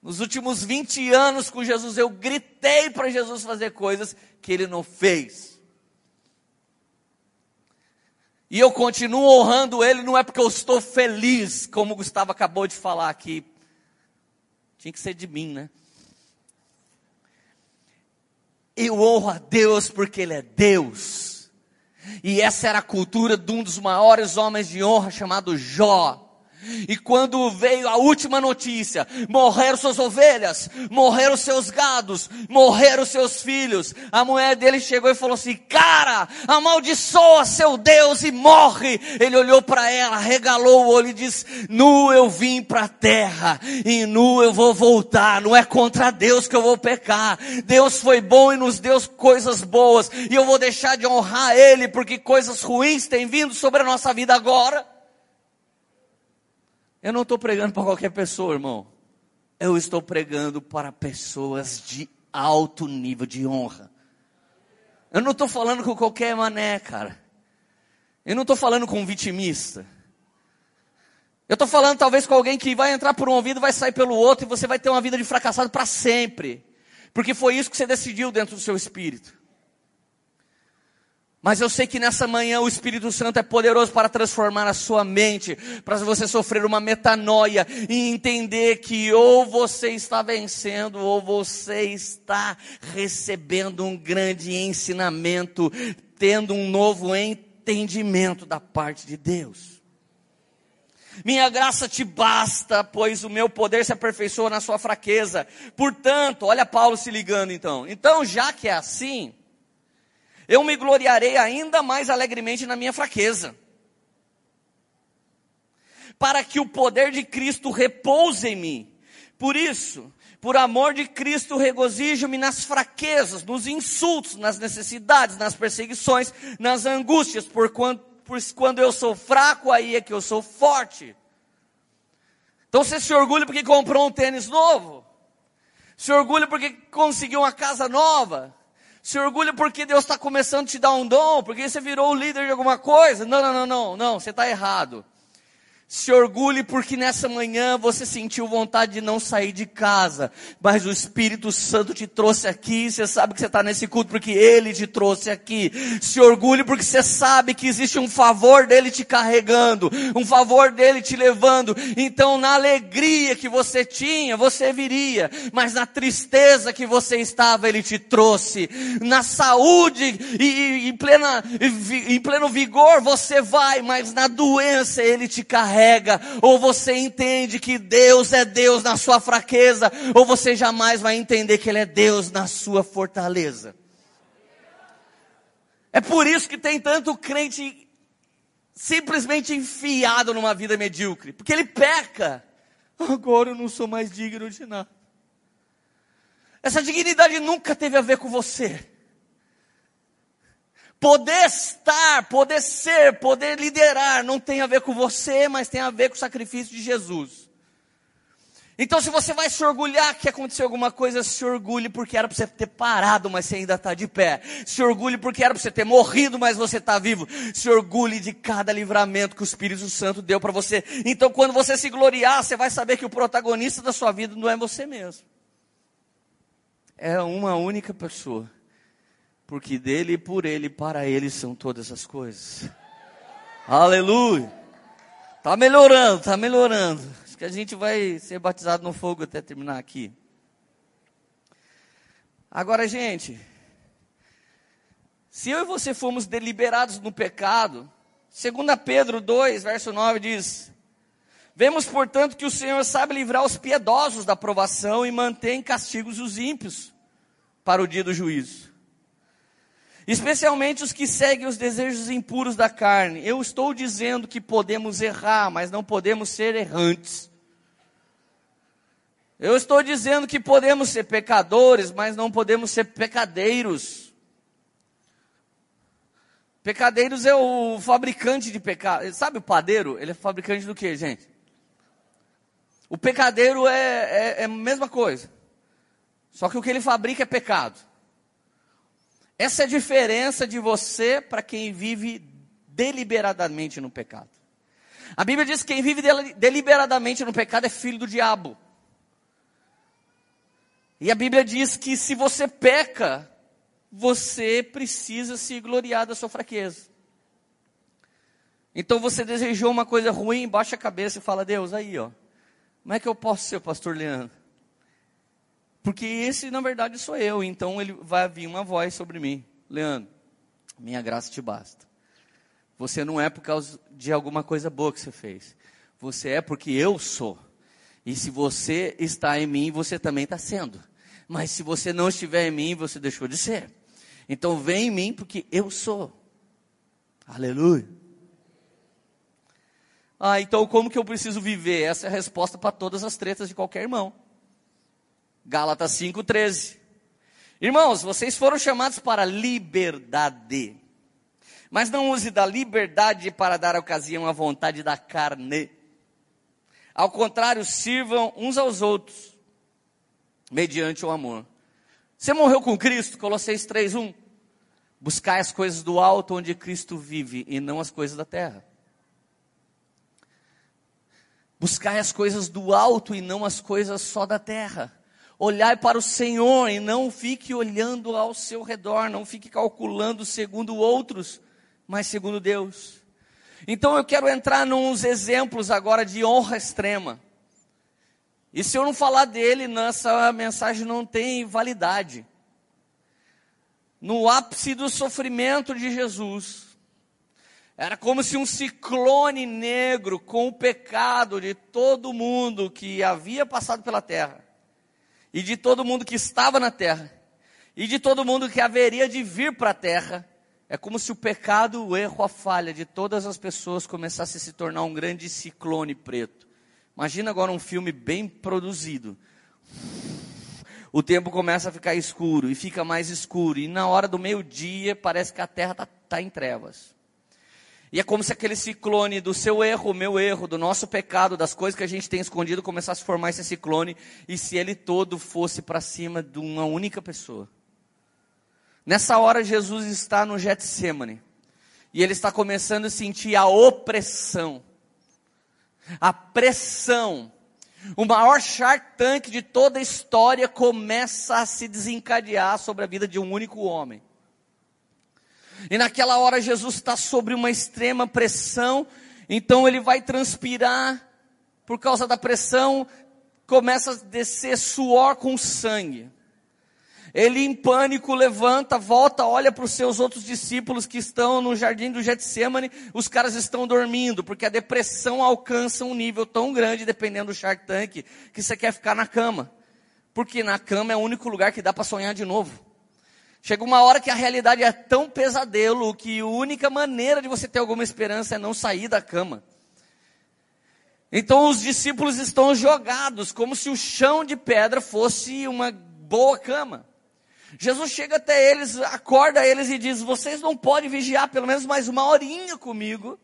[0.01, 4.81] Nos últimos 20 anos com Jesus, eu gritei para Jesus fazer coisas que ele não
[4.81, 5.50] fez.
[8.51, 12.67] E eu continuo honrando Ele, não é porque eu estou feliz, como o Gustavo acabou
[12.67, 13.45] de falar aqui.
[14.77, 15.69] Tinha que ser de mim, né?
[18.75, 21.49] Eu honro a Deus porque Ele é Deus.
[22.21, 26.30] E essa era a cultura de um dos maiores homens de honra chamado Jó.
[26.87, 33.93] E quando veio a última notícia, morreram suas ovelhas, morreram seus gados, morreram seus filhos.
[34.11, 38.99] A mulher dele chegou e falou assim: Cara, amaldiçoa seu Deus e morre.
[39.19, 43.59] Ele olhou para ela, regalou o olho e disse: Nu eu vim para a terra
[43.85, 45.41] e nu eu vou voltar.
[45.41, 47.39] Não é contra Deus que eu vou pecar.
[47.65, 50.11] Deus foi bom e nos deu coisas boas.
[50.29, 54.13] E eu vou deixar de honrar Ele porque coisas ruins têm vindo sobre a nossa
[54.13, 54.85] vida agora.
[57.01, 58.87] Eu não estou pregando para qualquer pessoa, irmão.
[59.59, 63.91] Eu estou pregando para pessoas de alto nível de honra.
[65.11, 67.19] Eu não estou falando com qualquer mané, cara.
[68.25, 69.85] Eu não estou falando com um vitimista.
[71.49, 74.15] Eu estou falando talvez com alguém que vai entrar por um ouvido vai sair pelo
[74.15, 76.63] outro e você vai ter uma vida de fracassado para sempre.
[77.13, 79.40] Porque foi isso que você decidiu dentro do seu espírito.
[81.41, 85.03] Mas eu sei que nessa manhã o Espírito Santo é poderoso para transformar a sua
[85.03, 91.85] mente, para você sofrer uma metanoia e entender que ou você está vencendo ou você
[91.85, 92.55] está
[92.93, 95.71] recebendo um grande ensinamento,
[96.19, 99.81] tendo um novo entendimento da parte de Deus.
[101.25, 105.47] Minha graça te basta, pois o meu poder se aperfeiçoa na sua fraqueza.
[105.75, 107.87] Portanto, olha Paulo se ligando então.
[107.87, 109.33] Então, já que é assim,
[110.51, 113.55] eu me gloriarei ainda mais alegremente na minha fraqueza,
[116.19, 118.93] para que o poder de Cristo repouse em mim.
[119.37, 120.11] Por isso,
[120.41, 127.45] Por amor de Cristo, regozijo-me nas fraquezas, nos insultos, nas necessidades, nas perseguições, nas angústias,
[127.45, 131.15] por quando, por quando eu sou fraco, aí é que eu sou forte.
[132.67, 135.05] Então você se orgulha porque comprou um tênis novo,
[135.95, 138.51] se orgulha porque conseguiu uma casa nova,
[139.01, 142.15] se orgulha porque Deus está começando a te dar um dom, porque você virou o
[142.15, 143.25] líder de alguma coisa.
[143.25, 145.03] Não, não, não, não, não, você está errado.
[145.93, 150.89] Se orgulhe porque nessa manhã você sentiu vontade de não sair de casa, mas o
[150.89, 154.87] Espírito Santo te trouxe aqui, você sabe que você está nesse culto porque Ele te
[154.87, 155.69] trouxe aqui.
[156.01, 161.01] Se orgulhe porque você sabe que existe um favor dele te carregando, um favor dele
[161.01, 161.75] te levando.
[161.97, 167.83] Então, na alegria que você tinha, você viria, mas na tristeza que você estava, Ele
[167.83, 168.69] te trouxe.
[169.01, 171.43] Na saúde e, em, plena,
[172.07, 177.59] em pleno vigor, você vai, mas na doença Ele te carrega carrega, ou você entende
[177.59, 181.85] que Deus é Deus na sua fraqueza, ou você jamais vai entender que Ele é
[181.85, 183.75] Deus na sua fortaleza.
[185.91, 187.87] É por isso que tem tanto crente
[188.73, 192.43] simplesmente enfiado numa vida medíocre, porque ele peca.
[192.97, 194.89] Agora eu não sou mais digno de nada.
[196.63, 198.87] Essa dignidade nunca teve a ver com você.
[201.01, 205.89] Poder estar, poder ser, poder liderar, não tem a ver com você, mas tem a
[205.89, 207.49] ver com o sacrifício de Jesus.
[208.77, 212.37] Então, se você vai se orgulhar que aconteceu alguma coisa, se orgulhe porque era para
[212.37, 214.41] você ter parado, mas você ainda está de pé.
[214.63, 217.27] Se orgulhe porque era para você ter morrido, mas você está vivo.
[217.51, 220.83] Se orgulhe de cada livramento que o Espírito Santo deu para você.
[221.03, 224.47] Então, quando você se gloriar, você vai saber que o protagonista da sua vida não
[224.47, 225.25] é você mesmo.
[226.95, 228.47] É uma única pessoa
[229.51, 232.69] porque dele, por ele, para ele são todas as coisas.
[233.67, 234.49] Aleluia!
[235.43, 237.03] Tá melhorando, tá melhorando.
[237.25, 240.09] Acho que a gente vai ser batizado no fogo até terminar aqui.
[242.49, 243.37] Agora, gente,
[245.29, 247.91] se eu e você fomos deliberados no pecado,
[248.29, 250.71] 2 Pedro 2, verso 9 diz:
[251.53, 256.37] Vemos, portanto, que o Senhor sabe livrar os piedosos da provação e mantém castigos os
[256.37, 256.93] ímpios
[257.65, 258.70] para o dia do juízo
[260.11, 263.25] especialmente os que seguem os desejos impuros da carne.
[263.25, 267.31] Eu estou dizendo que podemos errar, mas não podemos ser errantes.
[269.39, 274.13] Eu estou dizendo que podemos ser pecadores, mas não podemos ser pecadeiros.
[276.61, 279.11] Pecadeiros é o fabricante de pecado.
[279.13, 279.97] Sabe o padeiro?
[279.99, 281.27] Ele é fabricante do que, gente?
[282.87, 285.31] O pecadeiro é, é, é a mesma coisa.
[286.31, 287.79] Só que o que ele fabrica é pecado.
[289.41, 292.19] Essa é a diferença de você para quem vive
[292.67, 294.29] deliberadamente no pecado.
[295.17, 296.03] A Bíblia diz que quem vive
[296.37, 298.55] deliberadamente no pecado é filho do diabo.
[300.99, 303.27] E a Bíblia diz que se você peca,
[303.91, 306.91] você precisa se gloriar da sua fraqueza.
[308.75, 312.11] Então você desejou uma coisa ruim, baixa a cabeça e fala: Deus, aí ó,
[312.83, 314.40] como é que eu posso ser pastor Leandro?
[315.83, 317.43] Porque esse, na verdade, sou eu.
[317.43, 319.43] Então ele vai vir uma voz sobre mim.
[319.69, 320.09] Leandro,
[320.79, 321.87] minha graça te basta.
[322.77, 325.55] Você não é por causa de alguma coisa boa que você fez.
[325.99, 327.37] Você é porque eu sou.
[328.05, 330.81] E se você está em mim, você também está sendo.
[331.27, 333.71] Mas se você não estiver em mim, você deixou de ser.
[334.27, 336.11] Então vem em mim porque eu sou.
[337.25, 337.87] Aleluia.
[340.19, 341.81] Ah, então como que eu preciso viver?
[341.81, 344.13] Essa é a resposta para todas as tretas de qualquer irmão.
[345.45, 346.77] Gálatas 5,13.
[347.59, 350.75] Irmãos, vocês foram chamados para liberdade.
[351.69, 355.69] Mas não use da liberdade para dar ocasião à vontade da carne.
[356.93, 359.37] Ao contrário, sirvam uns aos outros,
[360.51, 361.45] mediante o amor.
[362.17, 364.13] Você morreu com Cristo, Colossenses 3,1.
[364.99, 368.63] Buscai as coisas do alto onde Cristo vive e não as coisas da terra.
[371.59, 375.00] Buscai as coisas do alto e não as coisas só da terra.
[375.43, 380.75] Olhai para o Senhor e não fique olhando ao seu redor, não fique calculando segundo
[380.75, 381.41] outros,
[381.87, 383.01] mas segundo Deus.
[383.67, 387.19] Então eu quero entrar nos exemplos agora de honra extrema.
[388.53, 392.23] E se eu não falar dele, nessa mensagem não tem validade.
[393.99, 396.77] No ápice do sofrimento de Jesus,
[397.75, 403.81] era como se um ciclone negro com o pecado de todo mundo que havia passado
[403.81, 404.50] pela terra
[405.33, 407.11] e de todo mundo que estava na terra,
[407.75, 410.27] e de todo mundo que haveria de vir para a terra,
[410.67, 414.39] é como se o pecado, o erro, a falha de todas as pessoas começasse a
[414.39, 416.47] se tornar um grande ciclone preto.
[416.95, 419.17] Imagina agora um filme bem produzido.
[420.91, 423.59] o tempo começa a ficar escuro e fica mais escuro.
[423.59, 426.95] E na hora do meio-dia parece que a terra está tá em trevas.
[427.91, 431.53] E é como se aquele ciclone do seu erro, meu erro, do nosso pecado, das
[431.53, 435.19] coisas que a gente tem escondido, começasse a formar esse ciclone e se ele todo
[435.19, 437.49] fosse para cima de uma única pessoa.
[438.85, 441.21] Nessa hora Jesus está no Getsemane
[441.93, 444.63] e ele está começando a sentir a opressão,
[445.99, 447.29] a pressão.
[447.97, 453.05] O maior Shark Tank de toda a história começa a se desencadear sobre a vida
[453.05, 454.01] de um único homem.
[455.69, 458.87] E naquela hora Jesus está sobre uma extrema pressão,
[459.29, 461.07] então ele vai transpirar,
[461.65, 462.85] por causa da pressão,
[463.45, 466.09] começa a descer suor com sangue.
[467.13, 471.91] Ele em pânico levanta, volta, olha para os seus outros discípulos que estão no jardim
[471.91, 477.27] do Getsemane, os caras estão dormindo, porque a depressão alcança um nível tão grande, dependendo
[477.27, 479.51] do Shark Tank, que você quer ficar na cama.
[480.13, 482.70] Porque na cama é o único lugar que dá para sonhar de novo.
[483.41, 487.47] Chega uma hora que a realidade é tão pesadelo que a única maneira de você
[487.47, 489.43] ter alguma esperança é não sair da cama.
[491.11, 496.85] Então os discípulos estão jogados, como se o chão de pedra fosse uma boa cama.
[497.59, 501.87] Jesus chega até eles, acorda eles e diz: Vocês não podem vigiar pelo menos mais
[501.87, 503.19] uma horinha comigo.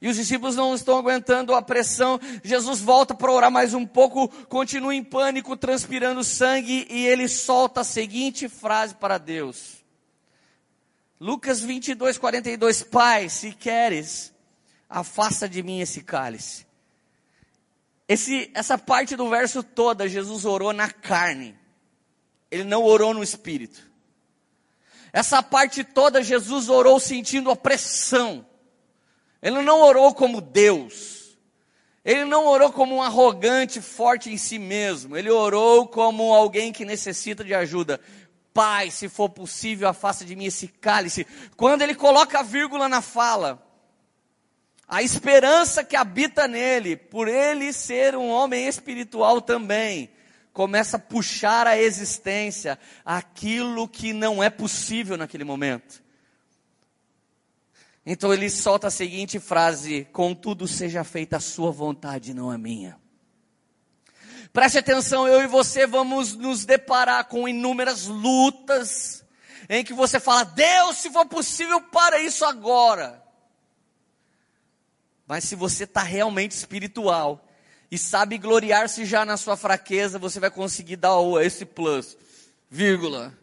[0.00, 2.18] E os discípulos não estão aguentando a pressão.
[2.42, 7.82] Jesus volta para orar mais um pouco, continua em pânico, transpirando sangue, e ele solta
[7.82, 9.84] a seguinte frase para Deus.
[11.20, 12.82] Lucas 22, 42.
[12.82, 14.32] Pai, se queres,
[14.88, 16.66] afasta de mim esse cálice.
[18.08, 21.54] Esse, essa parte do verso toda, Jesus orou na carne.
[22.50, 23.88] Ele não orou no espírito.
[25.12, 28.46] Essa parte toda, Jesus orou sentindo a pressão
[29.42, 31.38] ele não orou como Deus.
[32.04, 35.16] Ele não orou como um arrogante, forte em si mesmo.
[35.16, 38.00] Ele orou como alguém que necessita de ajuda.
[38.52, 41.26] Pai, se for possível, afasta de mim esse cálice.
[41.56, 43.62] Quando ele coloca a vírgula na fala,
[44.88, 50.10] a esperança que habita nele, por ele ser um homem espiritual também,
[50.52, 56.02] começa a puxar a existência aquilo que não é possível naquele momento.
[58.04, 62.98] Então ele solta a seguinte frase: Contudo, seja feita a sua vontade, não a minha.
[64.52, 69.24] Preste atenção, eu e você vamos nos deparar com inúmeras lutas,
[69.68, 73.22] em que você fala, Deus, se for possível, para isso agora.
[75.24, 77.46] Mas se você está realmente espiritual
[77.88, 82.18] e sabe gloriar-se já na sua fraqueza, você vai conseguir dar esse plus,
[82.68, 83.39] vírgula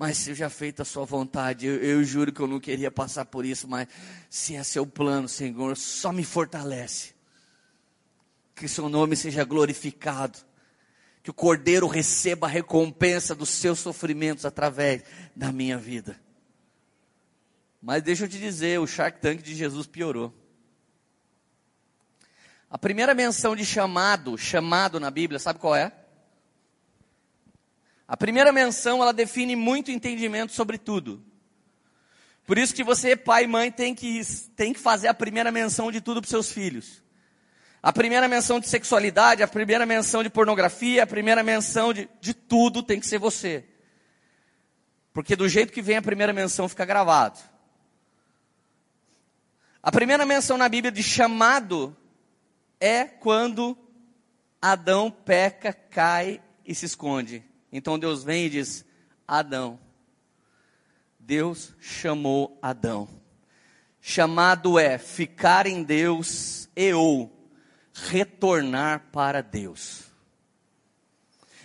[0.00, 1.66] mas seja feita a sua vontade.
[1.66, 3.86] Eu, eu, juro que eu não queria passar por isso, mas
[4.30, 7.12] se é seu plano, Senhor, só me fortalece.
[8.54, 10.38] Que seu nome seja glorificado.
[11.22, 15.04] Que o Cordeiro receba a recompensa dos seus sofrimentos através
[15.36, 16.18] da minha vida.
[17.82, 20.34] Mas deixa eu te dizer, o Shark Tank de Jesus piorou.
[22.70, 25.92] A primeira menção de chamado, chamado na Bíblia, sabe qual é?
[28.10, 31.24] A primeira menção, ela define muito entendimento sobre tudo.
[32.44, 34.20] Por isso que você, pai e mãe, tem que,
[34.56, 37.04] tem que fazer a primeira menção de tudo para seus filhos.
[37.80, 42.34] A primeira menção de sexualidade, a primeira menção de pornografia, a primeira menção de, de
[42.34, 43.64] tudo tem que ser você.
[45.12, 47.38] Porque do jeito que vem a primeira menção fica gravado.
[49.80, 51.96] A primeira menção na Bíblia de chamado
[52.80, 53.78] é quando
[54.60, 57.48] Adão peca, cai e se esconde.
[57.72, 58.84] Então Deus vem e diz:
[59.26, 59.78] Adão.
[61.18, 63.08] Deus chamou Adão.
[64.00, 67.30] Chamado é ficar em Deus e ou
[67.92, 70.04] retornar para Deus.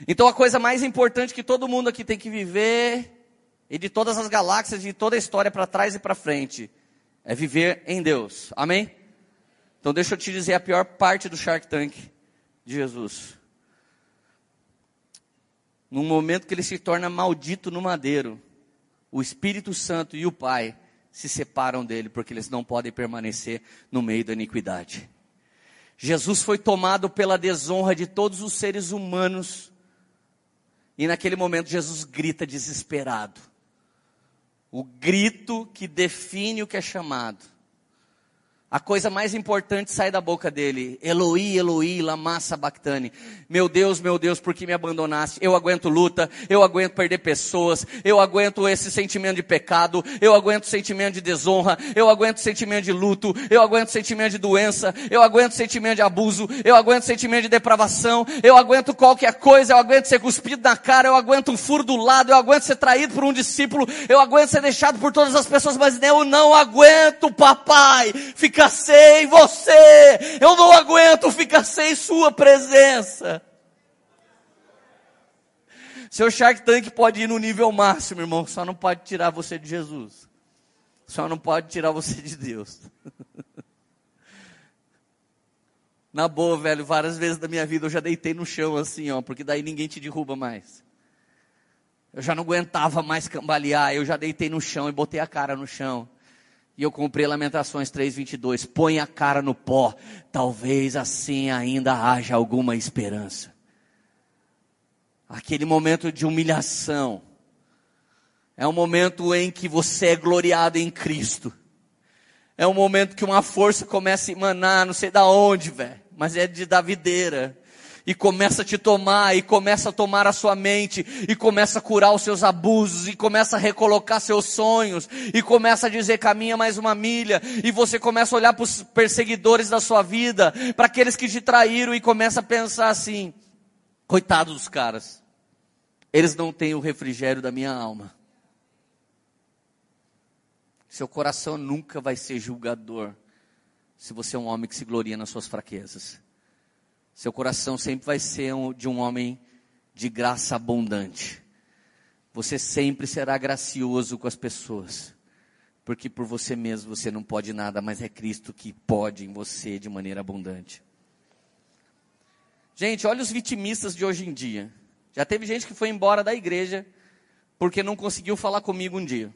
[0.07, 3.27] Então a coisa mais importante que todo mundo aqui tem que viver,
[3.69, 6.69] e de todas as galáxias, de toda a história para trás e para frente,
[7.23, 8.51] é viver em Deus.
[8.55, 8.93] Amém?
[9.79, 11.95] Então deixa eu te dizer a pior parte do Shark Tank
[12.65, 13.44] de Jesus
[15.95, 18.37] num momento que ele se torna maldito no madeiro,
[19.09, 20.77] o Espírito Santo e o Pai
[21.09, 25.09] se separam dele, porque eles não podem permanecer no meio da iniquidade.
[25.97, 29.71] Jesus foi tomado pela desonra de todos os seres humanos,
[30.97, 33.39] e naquele momento Jesus grita desesperado.
[34.69, 37.39] O grito que define o que é chamado.
[38.71, 40.99] A coisa mais importante sai da boca dele.
[41.01, 43.11] Eloi, Eloi, lama sabachthani.
[43.47, 45.37] Meu Deus, meu Deus, por que me abandonaste?
[45.39, 50.65] Eu aguento luta, eu aguento perder pessoas, eu aguento esse sentimento de pecado, eu aguento
[50.65, 55.51] sentimento de desonra, eu aguento sentimento de luto, eu aguento sentimento de doença, eu aguento
[55.51, 60.19] sentimento de abuso, eu aguento sentimento de depravação, eu aguento qualquer coisa, eu aguento ser
[60.19, 63.31] cuspido na cara, eu aguento um furo do lado, eu aguento ser traído por um
[63.31, 68.54] discípulo, eu aguento ser deixado por todas as pessoas, mas eu não aguento, papai, ficar
[68.55, 70.39] ficar sem você.
[70.39, 73.41] Eu não aguento ficar sem sua presença.
[76.09, 79.67] Seu Shark Tank pode ir no nível máximo, irmão, só não pode tirar você de
[79.67, 80.29] Jesus.
[81.05, 82.79] Só não pode tirar você de Deus.
[86.13, 89.21] Na boa, velho, várias vezes da minha vida eu já deitei no chão assim, ó,
[89.21, 90.81] porque daí ninguém te derruba mais.
[92.13, 95.57] Eu já não aguentava mais cambalear, eu já deitei no chão e botei a cara
[95.57, 96.07] no chão.
[96.77, 98.65] E eu comprei Lamentações 3:22.
[98.65, 99.95] Põe a cara no pó,
[100.31, 103.53] talvez assim ainda haja alguma esperança.
[105.27, 107.21] Aquele momento de humilhação
[108.57, 111.51] é um momento em que você é gloriado em Cristo.
[112.57, 116.37] É um momento que uma força começa a emanar, não sei da onde, velho, mas
[116.37, 117.57] é de da videira
[118.05, 121.81] e começa a te tomar, e começa a tomar a sua mente, e começa a
[121.81, 126.55] curar os seus abusos, e começa a recolocar seus sonhos, e começa a dizer caminha
[126.55, 130.85] mais uma milha, e você começa a olhar para os perseguidores da sua vida, para
[130.85, 133.33] aqueles que te traíram, e começa a pensar assim,
[134.05, 135.23] coitados dos caras,
[136.13, 138.15] eles não têm o refrigério da minha alma.
[140.87, 143.13] Seu coração nunca vai ser julgador
[143.97, 146.23] se você é um homem que se gloria nas suas fraquezas.
[147.15, 149.39] Seu coração sempre vai ser um, de um homem
[149.93, 151.41] de graça abundante.
[152.33, 155.15] Você sempre será gracioso com as pessoas.
[155.85, 159.79] Porque por você mesmo você não pode nada, mas é Cristo que pode em você
[159.79, 160.83] de maneira abundante.
[162.75, 164.69] Gente, olha os vitimistas de hoje em dia.
[165.13, 166.85] Já teve gente que foi embora da igreja
[167.57, 169.33] porque não conseguiu falar comigo um dia.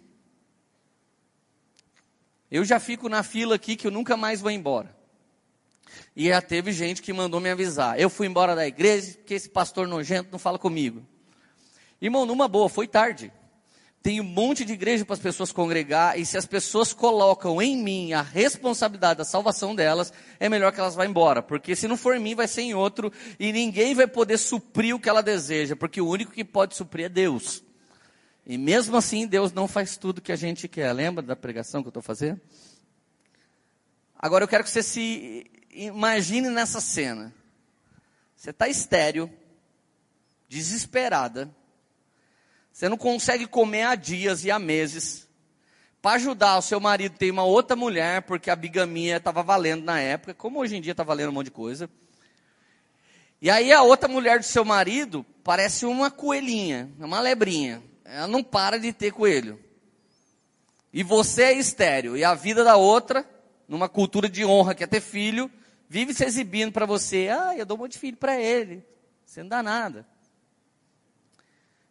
[2.52, 4.99] Eu já fico na fila aqui que eu nunca mais vou embora.
[6.20, 7.98] E já teve gente que mandou me avisar.
[7.98, 11.02] Eu fui embora da igreja porque esse pastor nojento não fala comigo.
[12.02, 13.32] Irmão, numa boa, foi tarde.
[14.04, 17.82] Tem um monte de igreja para as pessoas congregar, e se as pessoas colocam em
[17.82, 20.12] mim a responsabilidade da salvação delas,
[20.42, 22.74] é melhor que elas vá embora, porque se não for em mim, vai ser em
[22.74, 26.76] outro, e ninguém vai poder suprir o que ela deseja, porque o único que pode
[26.76, 27.64] suprir é Deus.
[28.46, 30.92] E mesmo assim, Deus não faz tudo que a gente quer.
[30.92, 32.42] Lembra da pregação que eu estou fazendo?
[34.18, 37.34] Agora eu quero que você se imagine nessa cena.
[38.36, 39.32] Você está estéreo,
[40.48, 41.50] desesperada.
[42.72, 45.28] Você não consegue comer há dias e há meses.
[46.02, 50.00] Para ajudar o seu marido tem uma outra mulher, porque a bigamia estava valendo na
[50.00, 51.90] época, como hoje em dia está valendo um monte de coisa.
[53.42, 57.84] E aí a outra mulher do seu marido parece uma coelhinha, uma lebrinha.
[58.06, 59.60] Ela não para de ter coelho.
[60.92, 62.18] E você é estéreo.
[62.18, 63.26] E a vida da outra,
[63.68, 65.52] numa cultura de honra que é ter filho,
[65.90, 67.28] vive se exibindo para você.
[67.30, 68.86] Ah, eu dou um monte de filho para ele.
[69.26, 70.08] Você não dá nada.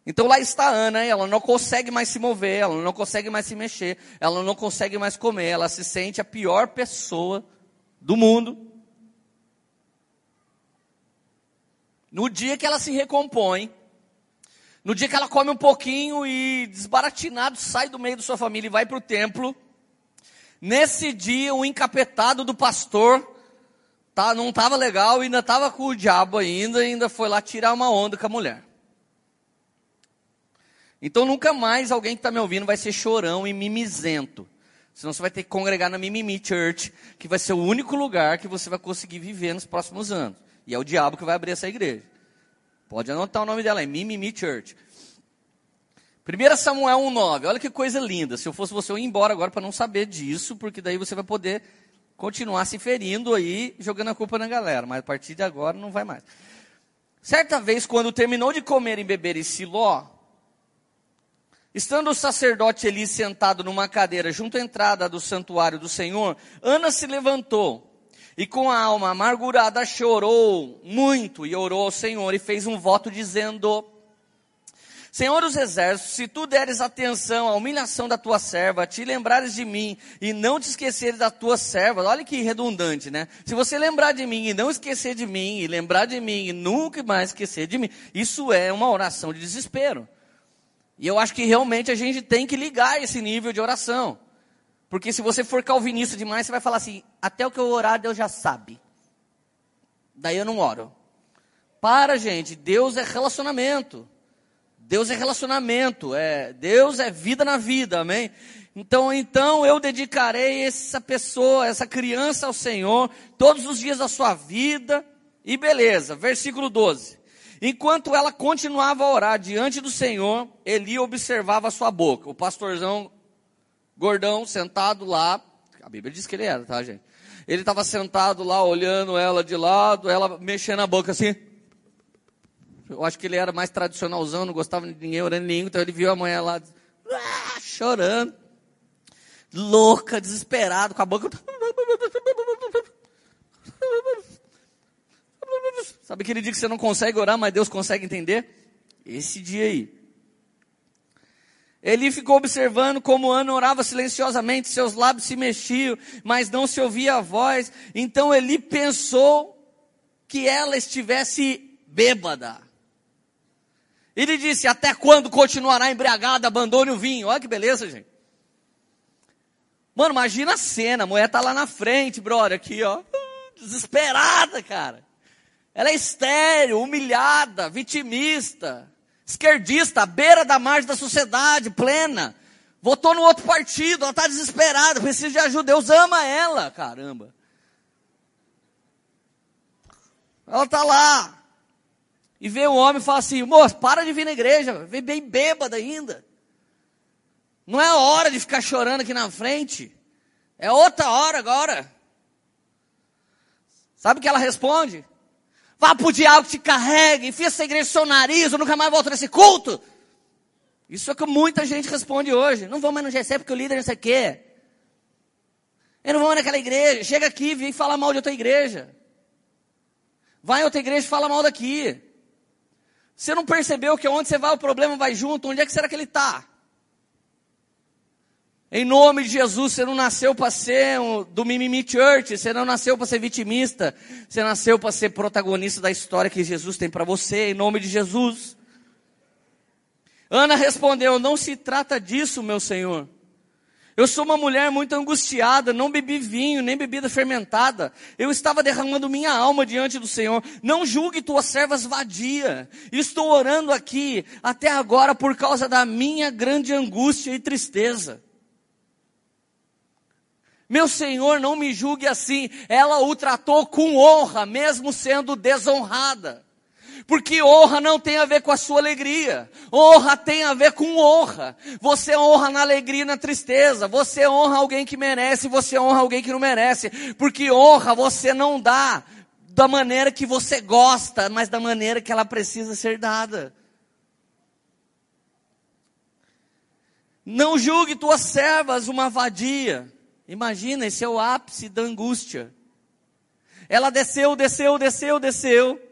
[0.05, 3.45] Então lá está a Ana, ela não consegue mais se mover, ela não consegue mais
[3.45, 7.45] se mexer, ela não consegue mais comer, ela se sente a pior pessoa
[8.01, 8.57] do mundo.
[12.11, 13.71] No dia que ela se recompõe,
[14.83, 18.67] no dia que ela come um pouquinho e desbaratinado sai do meio da sua família
[18.67, 19.55] e vai para o templo,
[20.59, 23.38] nesse dia o encapetado do pastor
[24.19, 27.89] tá, não estava legal, ainda estava com o diabo ainda, ainda foi lá tirar uma
[27.89, 28.61] onda com a mulher.
[31.01, 34.45] Então nunca mais alguém que está me ouvindo vai ser chorão e mimizento.
[34.93, 38.37] Senão você vai ter que congregar na Mimimi Church, que vai ser o único lugar
[38.37, 40.37] que você vai conseguir viver nos próximos anos.
[40.67, 42.03] E é o diabo que vai abrir essa igreja.
[42.89, 44.75] Pode anotar o nome dela, é Mimimi Church.
[46.27, 47.47] 1 Samuel 1,9.
[47.47, 48.35] Olha que coisa linda.
[48.35, 51.15] Se eu fosse você, eu ia embora agora para não saber disso, porque daí você
[51.15, 51.63] vai poder
[52.19, 55.89] continuar se ferindo aí, jogando a culpa na galera, mas a partir de agora não
[55.89, 56.21] vai mais.
[57.21, 60.05] Certa vez, quando terminou de comer e beber em Siló,
[61.73, 66.91] estando o sacerdote Eli sentado numa cadeira junto à entrada do santuário do Senhor, Ana
[66.91, 67.89] se levantou
[68.37, 73.09] e com a alma amargurada chorou muito e orou ao Senhor e fez um voto
[73.09, 73.88] dizendo:
[75.11, 79.65] Senhor dos exércitos, se tu deres atenção à humilhação da tua serva, te lembrares de
[79.65, 83.27] mim e não te esqueceres da tua serva, olha que redundante, né?
[83.43, 86.53] Se você lembrar de mim e não esquecer de mim, e lembrar de mim e
[86.53, 90.07] nunca mais esquecer de mim, isso é uma oração de desespero.
[90.97, 94.19] E eu acho que realmente a gente tem que ligar esse nível de oração.
[94.89, 97.99] Porque se você for calvinista demais, você vai falar assim: até o que eu orar,
[97.99, 98.79] Deus já sabe.
[100.13, 100.91] Daí eu não oro.
[101.79, 104.07] Para, gente, Deus é relacionamento.
[104.89, 108.31] Deus é relacionamento, é Deus é vida na vida, amém?
[108.75, 114.33] Então, então eu dedicarei essa pessoa, essa criança ao Senhor todos os dias da sua
[114.33, 115.05] vida.
[115.45, 117.19] E beleza, versículo 12.
[117.61, 122.27] Enquanto ela continuava a orar diante do Senhor, Eli observava a sua boca.
[122.27, 123.11] O pastorzão
[123.95, 125.39] gordão sentado lá,
[125.83, 127.03] a Bíblia diz que ele era, tá, gente?
[127.47, 131.35] Ele estava sentado lá, olhando ela de lado, ela mexendo a boca assim.
[132.89, 135.81] Eu acho que ele era mais tradicionalzão, não gostava de ninguém orando em língua, então
[135.81, 136.59] ele viu a mulher lá,
[137.11, 138.33] ah, chorando,
[139.53, 141.29] louca, desesperado, com a boca.
[146.01, 148.73] Sabe aquele dia que você não consegue orar, mas Deus consegue entender?
[149.05, 149.99] Esse dia aí.
[151.81, 157.15] Ele ficou observando como Ana orava silenciosamente, seus lábios se mexiam, mas não se ouvia
[157.15, 157.71] a voz.
[157.93, 159.55] Então ele pensou
[160.27, 162.68] que ela estivesse bêbada.
[164.19, 166.45] Ele disse: Até quando continuará embriagada?
[166.45, 167.29] Abandone o vinho.
[167.29, 168.05] Olha que beleza, gente.
[169.95, 171.05] Mano, imagina a cena.
[171.05, 173.01] A mulher tá lá na frente, brother, aqui, ó.
[173.55, 175.05] Desesperada, cara.
[175.73, 178.91] Ela é estéreo, humilhada, vitimista,
[179.25, 182.35] esquerdista, à beira da margem da sociedade, plena.
[182.81, 185.71] Votou no outro partido, ela está desesperada, precisa de ajuda.
[185.71, 187.33] Deus ama ela, caramba.
[190.45, 191.38] Ela está lá.
[192.39, 195.21] E vê o homem e fala assim: moço, para de vir na igreja, vem bem
[195.21, 196.25] bêbada ainda.
[197.67, 199.95] Não é hora de ficar chorando aqui na frente.
[200.57, 201.91] É outra hora agora.
[203.95, 205.05] Sabe o que ela responde?
[205.77, 208.75] Vá para o diabo que te carrega, enfia essa igreja no seu nariz, eu nunca
[208.75, 209.81] mais volto nesse culto.
[210.89, 212.67] Isso é o que muita gente responde hoje.
[212.67, 214.39] Não vou mais no GC porque o líder não sei o quê.
[216.03, 217.03] Eu não vou mais naquela igreja.
[217.03, 218.93] Chega aqui e vem falar mal de outra igreja.
[220.41, 222.01] Vai em outra igreja e fala mal daqui.
[223.19, 225.49] Você não percebeu que onde você vai o problema vai junto?
[225.49, 226.41] Onde é que será que ele está?
[228.71, 232.63] Em nome de Jesus, você não nasceu para ser um, do Mimimi Church, você não
[232.63, 233.93] nasceu para ser vitimista,
[234.29, 237.89] você nasceu para ser protagonista da história que Jesus tem para você, em nome de
[237.89, 238.55] Jesus.
[240.29, 243.05] Ana respondeu: Não se trata disso, meu Senhor.
[243.99, 247.91] Eu sou uma mulher muito angustiada, não bebi vinho, nem bebida fermentada.
[248.17, 250.41] Eu estava derramando minha alma diante do Senhor.
[250.63, 252.69] Não julgue tuas servas vadia.
[252.93, 258.23] Estou orando aqui até agora por causa da minha grande angústia e tristeza.
[260.69, 262.49] Meu Senhor, não me julgue assim.
[262.69, 266.45] Ela o tratou com honra, mesmo sendo desonrada.
[267.09, 269.49] Porque honra não tem a ver com a sua alegria.
[269.73, 271.57] Honra tem a ver com honra.
[271.81, 273.87] Você honra na alegria e na tristeza.
[273.87, 277.15] Você honra alguém que merece, você honra alguém que não merece.
[277.15, 279.03] Porque honra você não dá
[279.49, 283.55] da maneira que você gosta, mas da maneira que ela precisa ser dada.
[287.25, 289.91] Não julgue tuas servas uma vadia.
[290.27, 292.53] Imagina, esse é o ápice da angústia.
[293.67, 295.88] Ela desceu, desceu, desceu, desceu.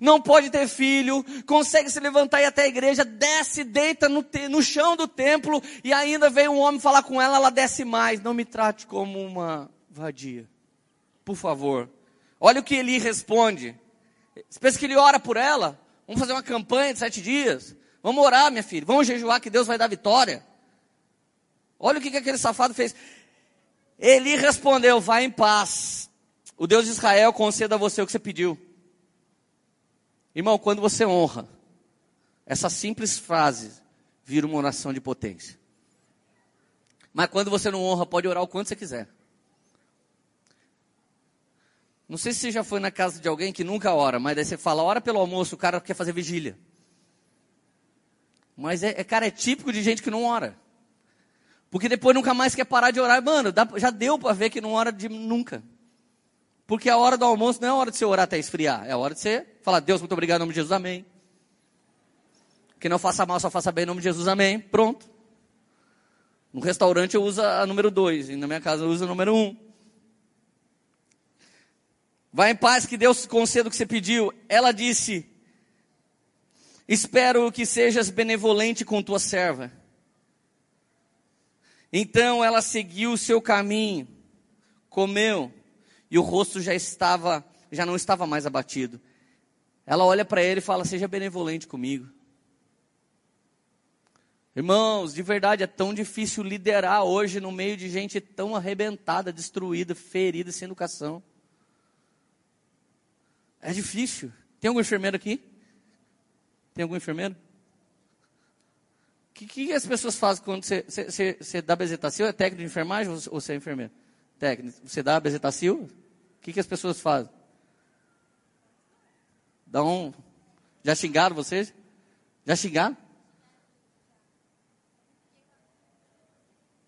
[0.00, 4.22] Não pode ter filho, consegue se levantar e ir até a igreja, desce, deita no,
[4.22, 7.84] te, no chão do templo e ainda vem um homem falar com ela, ela desce
[7.84, 8.20] mais.
[8.20, 10.48] Não me trate como uma vadia.
[11.24, 11.88] Por favor.
[12.38, 13.74] Olha o que ele responde.
[14.48, 15.78] Você pensa que ele ora por ela?
[16.06, 17.76] Vamos fazer uma campanha de sete dias?
[18.02, 18.86] Vamos orar, minha filha.
[18.86, 20.44] Vamos jejuar que Deus vai dar vitória.
[21.78, 22.94] Olha o que, que aquele safado fez.
[23.98, 26.10] Ele respondeu: Vá em paz.
[26.56, 28.58] O Deus de Israel conceda a você o que você pediu.
[30.34, 31.48] Irmão, quando você honra,
[32.46, 33.72] essa simples frase
[34.24, 35.58] vira uma oração de potência.
[37.12, 39.08] Mas quando você não honra, pode orar o quanto você quiser.
[42.08, 44.44] Não sei se você já foi na casa de alguém que nunca ora, mas daí
[44.44, 46.58] você fala, ora pelo almoço, o cara quer fazer vigília.
[48.56, 50.56] Mas é, é cara, é típico de gente que não ora.
[51.70, 53.22] Porque depois nunca mais quer parar de orar.
[53.22, 55.62] Mano, dá, já deu para ver que não ora de nunca.
[56.70, 58.86] Porque a hora do almoço não é a hora de você orar até esfriar.
[58.86, 61.04] É a hora de você falar, Deus, muito obrigado em nome de Jesus, amém.
[62.78, 64.60] Que não faça mal, só faça bem em nome de Jesus, amém.
[64.60, 65.10] Pronto.
[66.52, 68.28] No restaurante eu uso a número dois.
[68.28, 69.56] E na minha casa eu uso a número um.
[72.32, 74.32] Vai em paz, que Deus conceda o que você pediu.
[74.48, 75.28] Ela disse,
[76.86, 79.72] espero que sejas benevolente com tua serva
[81.92, 84.06] então ela seguiu o seu caminho,
[84.88, 85.52] comeu,
[86.10, 89.00] e o rosto já estava, já não estava mais abatido.
[89.86, 92.08] Ela olha para ele e fala: Seja benevolente comigo.
[94.54, 99.94] Irmãos, de verdade é tão difícil liderar hoje no meio de gente tão arrebentada, destruída,
[99.94, 101.22] ferida, sem educação.
[103.60, 104.32] É difícil.
[104.60, 105.40] Tem algum enfermeiro aqui?
[106.74, 107.36] Tem algum enfermeiro?
[109.30, 112.26] O que, que, as pessoas fazem quando você, você, você dá bezetacil?
[112.26, 113.92] É técnico de enfermagem ou você é enfermeiro?
[114.38, 114.78] Técnico.
[114.84, 115.88] Você dá bezetacil?
[116.40, 117.30] O que, que as pessoas fazem?
[119.66, 120.10] Dá um...
[120.82, 121.74] Já xingaram vocês?
[122.46, 122.96] Já xingaram?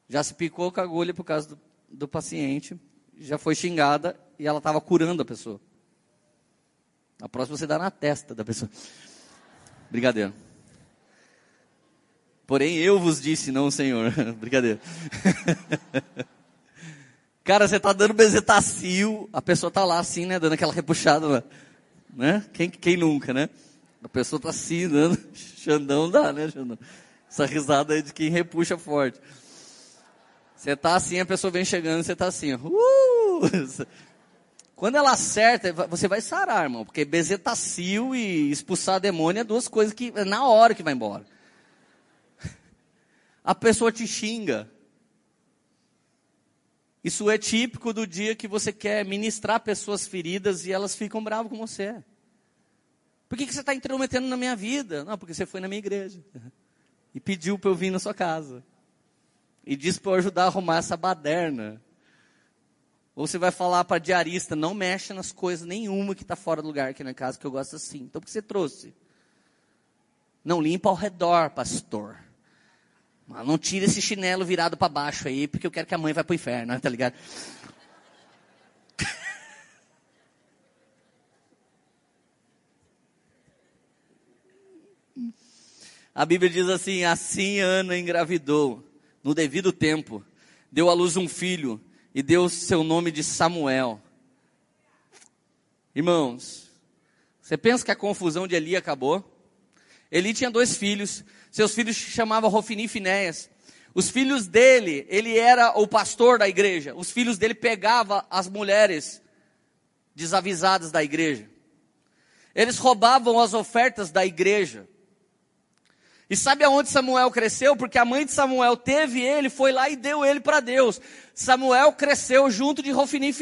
[0.08, 2.80] Já se picou com a agulha por causa do, do paciente,
[3.18, 5.60] já foi xingada e ela estava curando a pessoa.
[7.20, 8.70] A próxima você dá na testa da pessoa.
[9.90, 10.32] Brincadeira.
[12.46, 14.10] Porém, eu vos disse, não o Senhor.
[14.40, 14.80] Brincadeira.
[17.44, 21.42] Cara, você tá dando bezetacil, a pessoa tá lá assim, né, dando aquela repuxada, lá,
[22.14, 22.44] né?
[22.52, 23.48] Quem, quem nunca, né?
[24.02, 26.78] A pessoa tá assim, dando, Xandão dá, né, Xandão?
[27.28, 29.18] Essa risada aí de quem repuxa forte.
[30.54, 33.40] Você tá assim, a pessoa vem chegando, você tá assim, uh!
[34.76, 39.92] Quando ela acerta, você vai sarar, irmão, porque bezetacil e expulsar demônio é duas coisas
[39.92, 41.24] que na hora que vai embora.
[43.42, 44.70] A pessoa te xinga.
[47.02, 51.50] Isso é típico do dia que você quer ministrar pessoas feridas e elas ficam bravas
[51.50, 52.02] com você.
[53.28, 55.04] Por que, que você está intrometendo na minha vida?
[55.04, 56.22] Não, porque você foi na minha igreja.
[57.14, 58.62] E pediu para eu vir na sua casa.
[59.64, 61.82] E disse para eu ajudar a arrumar essa baderna.
[63.14, 66.68] Ou você vai falar para diarista, não mexa nas coisas nenhuma que está fora do
[66.68, 68.02] lugar aqui na casa, que eu gosto assim.
[68.02, 68.94] Então, por que você trouxe?
[70.44, 72.18] Não limpa ao redor, pastor.
[73.26, 76.12] Mas não tira esse chinelo virado para baixo aí, porque eu quero que a mãe
[76.12, 77.14] vá para o inferno, tá ligado?
[86.14, 88.86] A Bíblia diz assim: assim Ana engravidou,
[89.24, 90.24] no devido tempo,
[90.70, 91.80] deu à luz um filho
[92.14, 94.00] e deu seu nome de Samuel.
[95.94, 96.70] Irmãos,
[97.40, 99.28] você pensa que a confusão de Eli acabou?
[100.10, 103.50] Eli tinha dois filhos, seus filhos chamavam Rofini e.
[103.94, 106.94] Os filhos dele, ele era o pastor da igreja.
[106.94, 109.20] Os filhos dele pegavam as mulheres
[110.14, 111.48] desavisadas da igreja.
[112.54, 114.88] Eles roubavam as ofertas da igreja.
[116.30, 117.76] E sabe aonde Samuel cresceu?
[117.76, 120.98] Porque a mãe de Samuel teve ele, foi lá e deu ele para Deus.
[121.34, 123.32] Samuel cresceu junto de Rofini e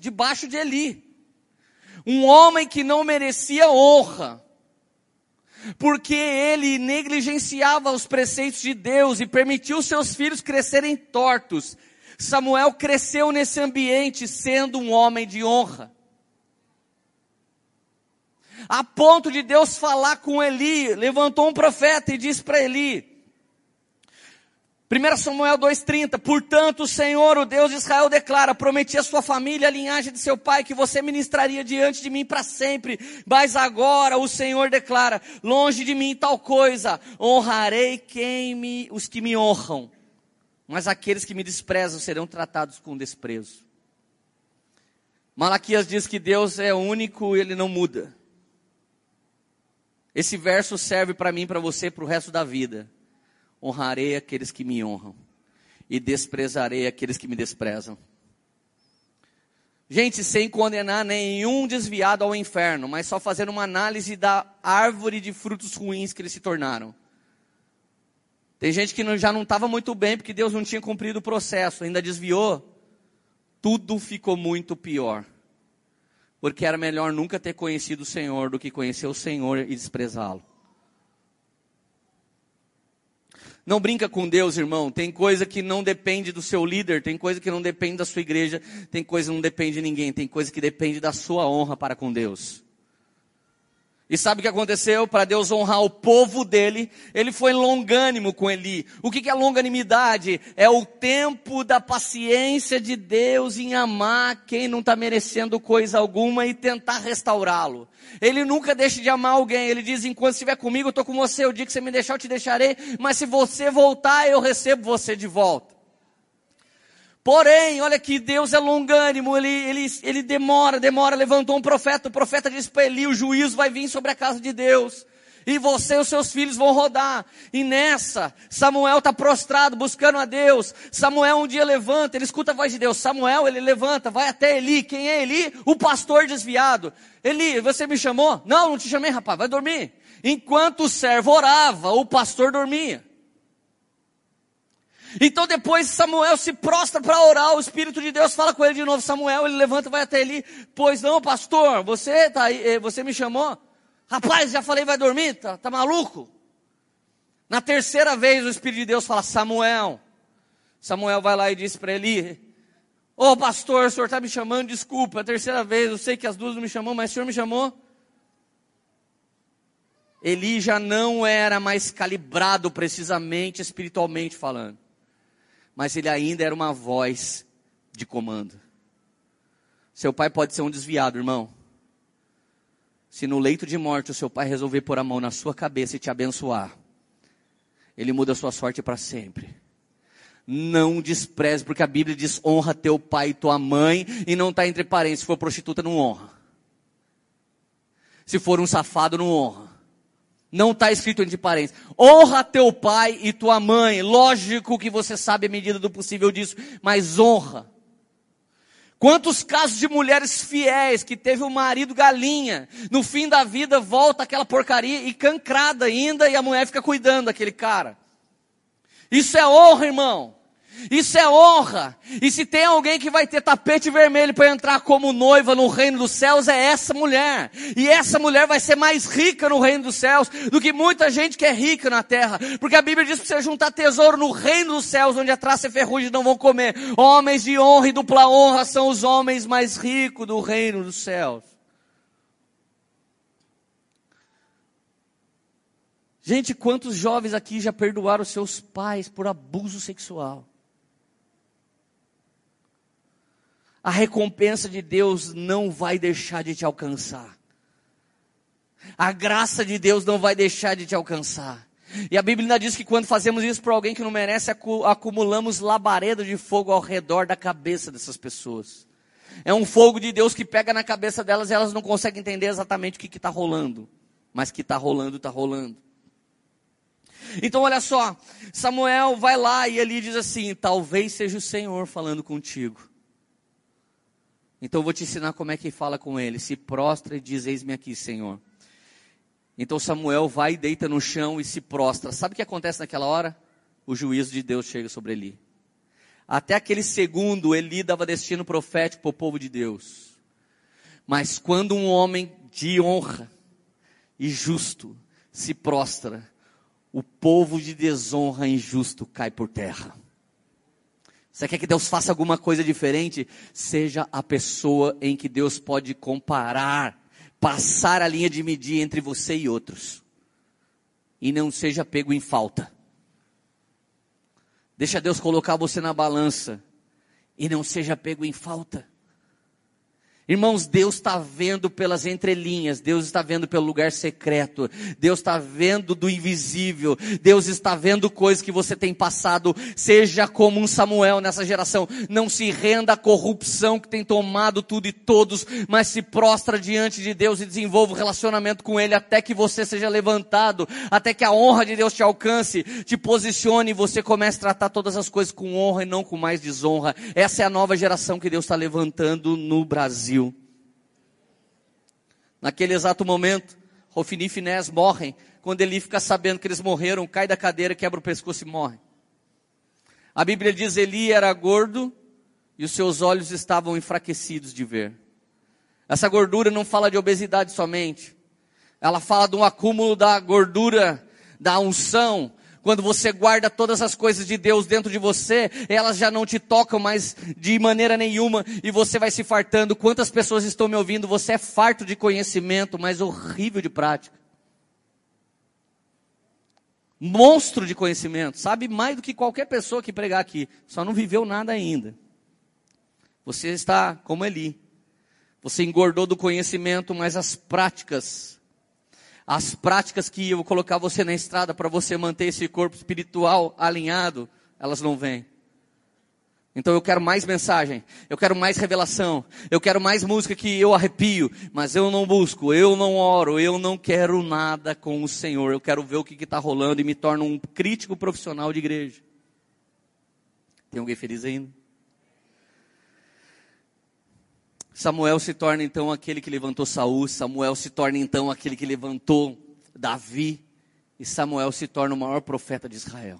[0.00, 1.04] debaixo de Eli.
[2.04, 4.44] Um homem que não merecia honra,
[5.78, 11.76] porque ele negligenciava os preceitos de Deus e permitiu seus filhos crescerem tortos.
[12.18, 15.94] Samuel cresceu nesse ambiente sendo um homem de honra
[18.68, 23.15] a ponto de Deus falar com Eli, levantou um profeta e disse para Eli,
[24.88, 29.66] 1 Samuel 2,30, portanto o Senhor, o Deus de Israel, declara, prometi a sua família,
[29.66, 34.16] a linhagem de seu pai, que você ministraria diante de mim para sempre, mas agora
[34.16, 39.90] o Senhor declara, longe de mim tal coisa, honrarei quem me, os que me honram,
[40.68, 43.66] mas aqueles que me desprezam serão tratados com desprezo.
[45.34, 48.16] Malaquias diz que Deus é único e ele não muda.
[50.14, 52.88] Esse verso serve para mim, para você, para o resto da vida.
[53.66, 55.14] Honrarei aqueles que me honram
[55.88, 57.96] e desprezarei aqueles que me desprezam.
[59.88, 65.32] Gente, sem condenar nenhum desviado ao inferno, mas só fazendo uma análise da árvore de
[65.32, 66.94] frutos ruins que eles se tornaram.
[68.58, 71.84] Tem gente que já não estava muito bem porque Deus não tinha cumprido o processo,
[71.84, 72.72] ainda desviou.
[73.62, 75.24] Tudo ficou muito pior
[76.40, 80.44] porque era melhor nunca ter conhecido o Senhor do que conhecer o Senhor e desprezá-lo.
[83.66, 84.92] Não brinca com Deus, irmão.
[84.92, 88.22] Tem coisa que não depende do seu líder, tem coisa que não depende da sua
[88.22, 88.62] igreja,
[88.92, 91.96] tem coisa que não depende de ninguém, tem coisa que depende da sua honra para
[91.96, 92.65] com Deus.
[94.08, 95.08] E sabe o que aconteceu?
[95.08, 98.86] Para Deus honrar o povo dele, ele foi longânimo com Eli.
[99.02, 100.40] O que é longanimidade?
[100.56, 106.46] É o tempo da paciência de Deus em amar quem não está merecendo coisa alguma
[106.46, 107.88] e tentar restaurá-lo.
[108.20, 109.68] Ele nunca deixa de amar alguém.
[109.68, 111.44] Ele diz: enquanto estiver comigo, eu estou com você.
[111.44, 112.76] O dia que você me deixar, eu te deixarei.
[113.00, 115.75] Mas se você voltar, eu recebo você de volta.
[117.26, 122.12] Porém, olha que Deus é longânimo, ele, ele, ele demora, demora, levantou um profeta, o
[122.12, 125.04] profeta disse para Eli, o juízo vai vir sobre a casa de Deus.
[125.44, 127.26] E você e os seus filhos vão rodar.
[127.52, 130.72] E nessa, Samuel está prostrado, buscando a Deus.
[130.92, 132.96] Samuel um dia levanta, ele escuta a voz de Deus.
[132.96, 134.84] Samuel, ele levanta, vai até Eli.
[134.84, 135.52] Quem é Eli?
[135.64, 136.92] O pastor desviado.
[137.24, 138.40] Eli, você me chamou?
[138.44, 139.92] Não, não te chamei, rapaz, vai dormir.
[140.22, 143.04] Enquanto o servo orava, o pastor dormia.
[145.20, 148.84] Então depois Samuel se prostra para orar, o Espírito de Deus fala com ele de
[148.84, 150.44] novo, Samuel, ele levanta e vai até ele,
[150.74, 153.56] pois não, pastor, você tá aí, eh, você me chamou?
[154.08, 156.28] Rapaz, já falei, vai dormir, tá, tá maluco?
[157.48, 160.00] Na terceira vez o Espírito de Deus fala, Samuel.
[160.80, 162.40] Samuel vai lá e diz para ele,
[163.16, 166.26] ô oh, pastor, o senhor está me chamando, desculpa, a terceira vez, eu sei que
[166.26, 167.72] as duas não me chamou, mas o senhor me chamou?
[170.22, 174.85] Eli já não era mais calibrado precisamente espiritualmente falando
[175.76, 177.46] mas ele ainda era uma voz
[177.92, 178.58] de comando.
[179.92, 181.50] Seu pai pode ser um desviado, irmão.
[183.10, 185.96] Se no leito de morte o seu pai resolver pôr a mão na sua cabeça
[185.96, 186.76] e te abençoar,
[187.96, 189.54] ele muda a sua sorte para sempre.
[190.46, 194.66] Não despreze, porque a Bíblia diz: honra teu pai e tua mãe, e não está
[194.66, 195.20] entre parentes.
[195.20, 196.30] Se for prostituta, não honra.
[198.24, 199.65] Se for um safado, não honra.
[200.50, 201.76] Não está escrito entre parênteses.
[201.98, 204.02] Honra teu pai e tua mãe.
[204.02, 207.70] Lógico que você sabe a medida do possível disso, mas honra.
[208.98, 214.22] Quantos casos de mulheres fiéis que teve um marido galinha, no fim da vida volta
[214.22, 217.98] aquela porcaria e cancrada ainda e a mulher fica cuidando daquele cara.
[219.10, 220.35] Isso é honra, irmão.
[220.90, 221.96] Isso é honra.
[222.20, 225.98] E se tem alguém que vai ter tapete vermelho para entrar como noiva no reino
[225.98, 227.50] dos céus, é essa mulher.
[227.76, 231.36] E essa mulher vai ser mais rica no reino dos céus do que muita gente
[231.36, 232.38] que é rica na terra.
[232.60, 235.68] Porque a Bíblia diz que você juntar tesouro no reino dos céus, onde a traça
[235.68, 236.74] e ferrugem não vão comer.
[236.96, 241.44] Homens de honra e dupla honra são os homens mais ricos do reino dos céus.
[246.22, 250.44] Gente, quantos jovens aqui já perdoaram seus pais por abuso sexual?
[253.86, 257.38] A recompensa de Deus não vai deixar de te alcançar.
[258.98, 261.64] A graça de Deus não vai deixar de te alcançar.
[262.10, 265.60] E a Bíblia ainda diz que quando fazemos isso para alguém que não merece, acumulamos
[265.60, 268.88] labareda de fogo ao redor da cabeça dessas pessoas.
[269.44, 272.46] É um fogo de Deus que pega na cabeça delas e elas não conseguem entender
[272.46, 273.88] exatamente o que está rolando.
[274.34, 275.76] Mas que está rolando, está rolando.
[277.40, 278.16] Então olha só,
[278.52, 282.95] Samuel vai lá e ele diz assim: talvez seja o Senhor falando contigo.
[284.60, 286.38] Então eu vou te ensinar como é que fala com ele.
[286.38, 288.40] Se prostra e diz: Eis-me aqui, Senhor.
[289.58, 292.12] Então Samuel vai e deita no chão e se prostra.
[292.12, 293.36] Sabe o que acontece naquela hora?
[293.86, 295.38] O juízo de Deus chega sobre Eli.
[296.28, 300.16] Até aquele segundo, Eli dava destino profético para o povo de Deus.
[301.06, 303.30] Mas quando um homem de honra
[304.18, 304.96] e justo
[305.30, 306.28] se prostra,
[306.92, 309.94] o povo de desonra e injusto cai por terra.
[311.36, 313.28] Você quer que Deus faça alguma coisa diferente?
[313.52, 316.98] Seja a pessoa em que Deus pode comparar,
[317.38, 320.02] passar a linha de medir entre você e outros.
[321.20, 322.72] E não seja pego em falta.
[324.78, 326.64] Deixa Deus colocar você na balança
[327.36, 328.88] e não seja pego em falta.
[330.28, 334.68] Irmãos, Deus está vendo pelas entrelinhas, Deus está vendo pelo lugar secreto,
[334.98, 340.58] Deus está vendo do invisível, Deus está vendo coisas que você tem passado, seja como
[340.58, 345.46] um Samuel nessa geração, não se renda à corrupção que tem tomado tudo e todos,
[345.68, 349.64] mas se prostra diante de Deus e desenvolva um relacionamento com Ele até que você
[349.64, 354.38] seja levantado, até que a honra de Deus te alcance, te posicione e você comece
[354.38, 356.96] a tratar todas as coisas com honra e não com mais desonra.
[357.14, 360.15] Essa é a nova geração que Deus está levantando no Brasil.
[362.40, 363.56] Naquele exato momento,
[363.90, 365.16] Rofini e Finés morrem.
[365.42, 368.78] Quando ele fica sabendo que eles morreram, cai da cadeira, quebra o pescoço e morre.
[370.14, 371.92] A Bíblia diz: Eli era gordo
[372.58, 374.94] e os seus olhos estavam enfraquecidos de ver.
[375.88, 378.16] Essa gordura não fala de obesidade somente.
[378.80, 381.06] Ela fala de um acúmulo da gordura,
[381.38, 382.32] da unção,
[382.66, 386.40] quando você guarda todas as coisas de Deus dentro de você, elas já não te
[386.40, 389.76] tocam mais de maneira nenhuma e você vai se fartando.
[389.76, 391.06] Quantas pessoas estão me ouvindo?
[391.06, 394.18] Você é farto de conhecimento, mas horrível de prática.
[396.98, 401.24] Monstro de conhecimento, sabe mais do que qualquer pessoa que pregar aqui, só não viveu
[401.24, 401.94] nada ainda.
[403.24, 404.60] Você está como Eli.
[405.40, 408.35] Você engordou do conhecimento, mas as práticas
[409.26, 413.54] as práticas que eu vou colocar você na estrada para você manter esse corpo espiritual
[413.58, 415.26] alinhado, elas não vêm.
[416.54, 420.72] Então eu quero mais mensagem, eu quero mais revelação, eu quero mais música que eu
[420.72, 425.52] arrepio, mas eu não busco, eu não oro, eu não quero nada com o Senhor,
[425.52, 429.02] eu quero ver o que está rolando e me torno um crítico profissional de igreja.
[430.70, 431.50] Tem alguém feliz ainda?
[434.78, 439.56] Samuel se torna então aquele que levantou Saul, Samuel se torna então aquele que levantou
[439.74, 440.44] Davi,
[441.00, 443.18] e Samuel se torna o maior profeta de Israel.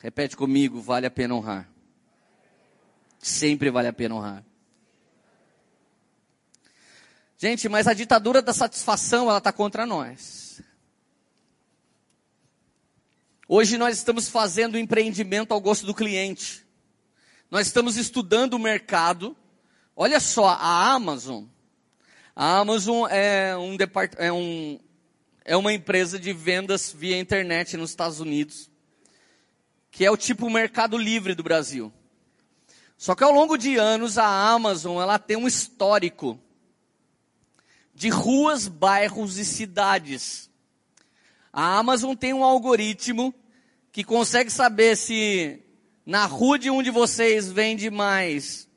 [0.00, 1.70] Repete comigo, vale a pena honrar.
[3.20, 4.44] Sempre vale a pena honrar.
[7.38, 10.60] Gente, mas a ditadura da satisfação, ela está contra nós.
[13.46, 16.66] Hoje nós estamos fazendo empreendimento ao gosto do cliente.
[17.48, 19.36] Nós estamos estudando o mercado.
[19.94, 21.44] Olha só, a Amazon.
[22.34, 24.78] A Amazon é, um depart, é, um,
[25.44, 28.70] é uma empresa de vendas via internet nos Estados Unidos,
[29.90, 31.92] que é o tipo mercado livre do Brasil.
[32.96, 36.38] Só que ao longo de anos a Amazon ela tem um histórico
[37.94, 40.48] de ruas, bairros e cidades.
[41.52, 43.34] A Amazon tem um algoritmo
[43.92, 45.62] que consegue saber se
[46.06, 48.69] na rua de um de vocês vende mais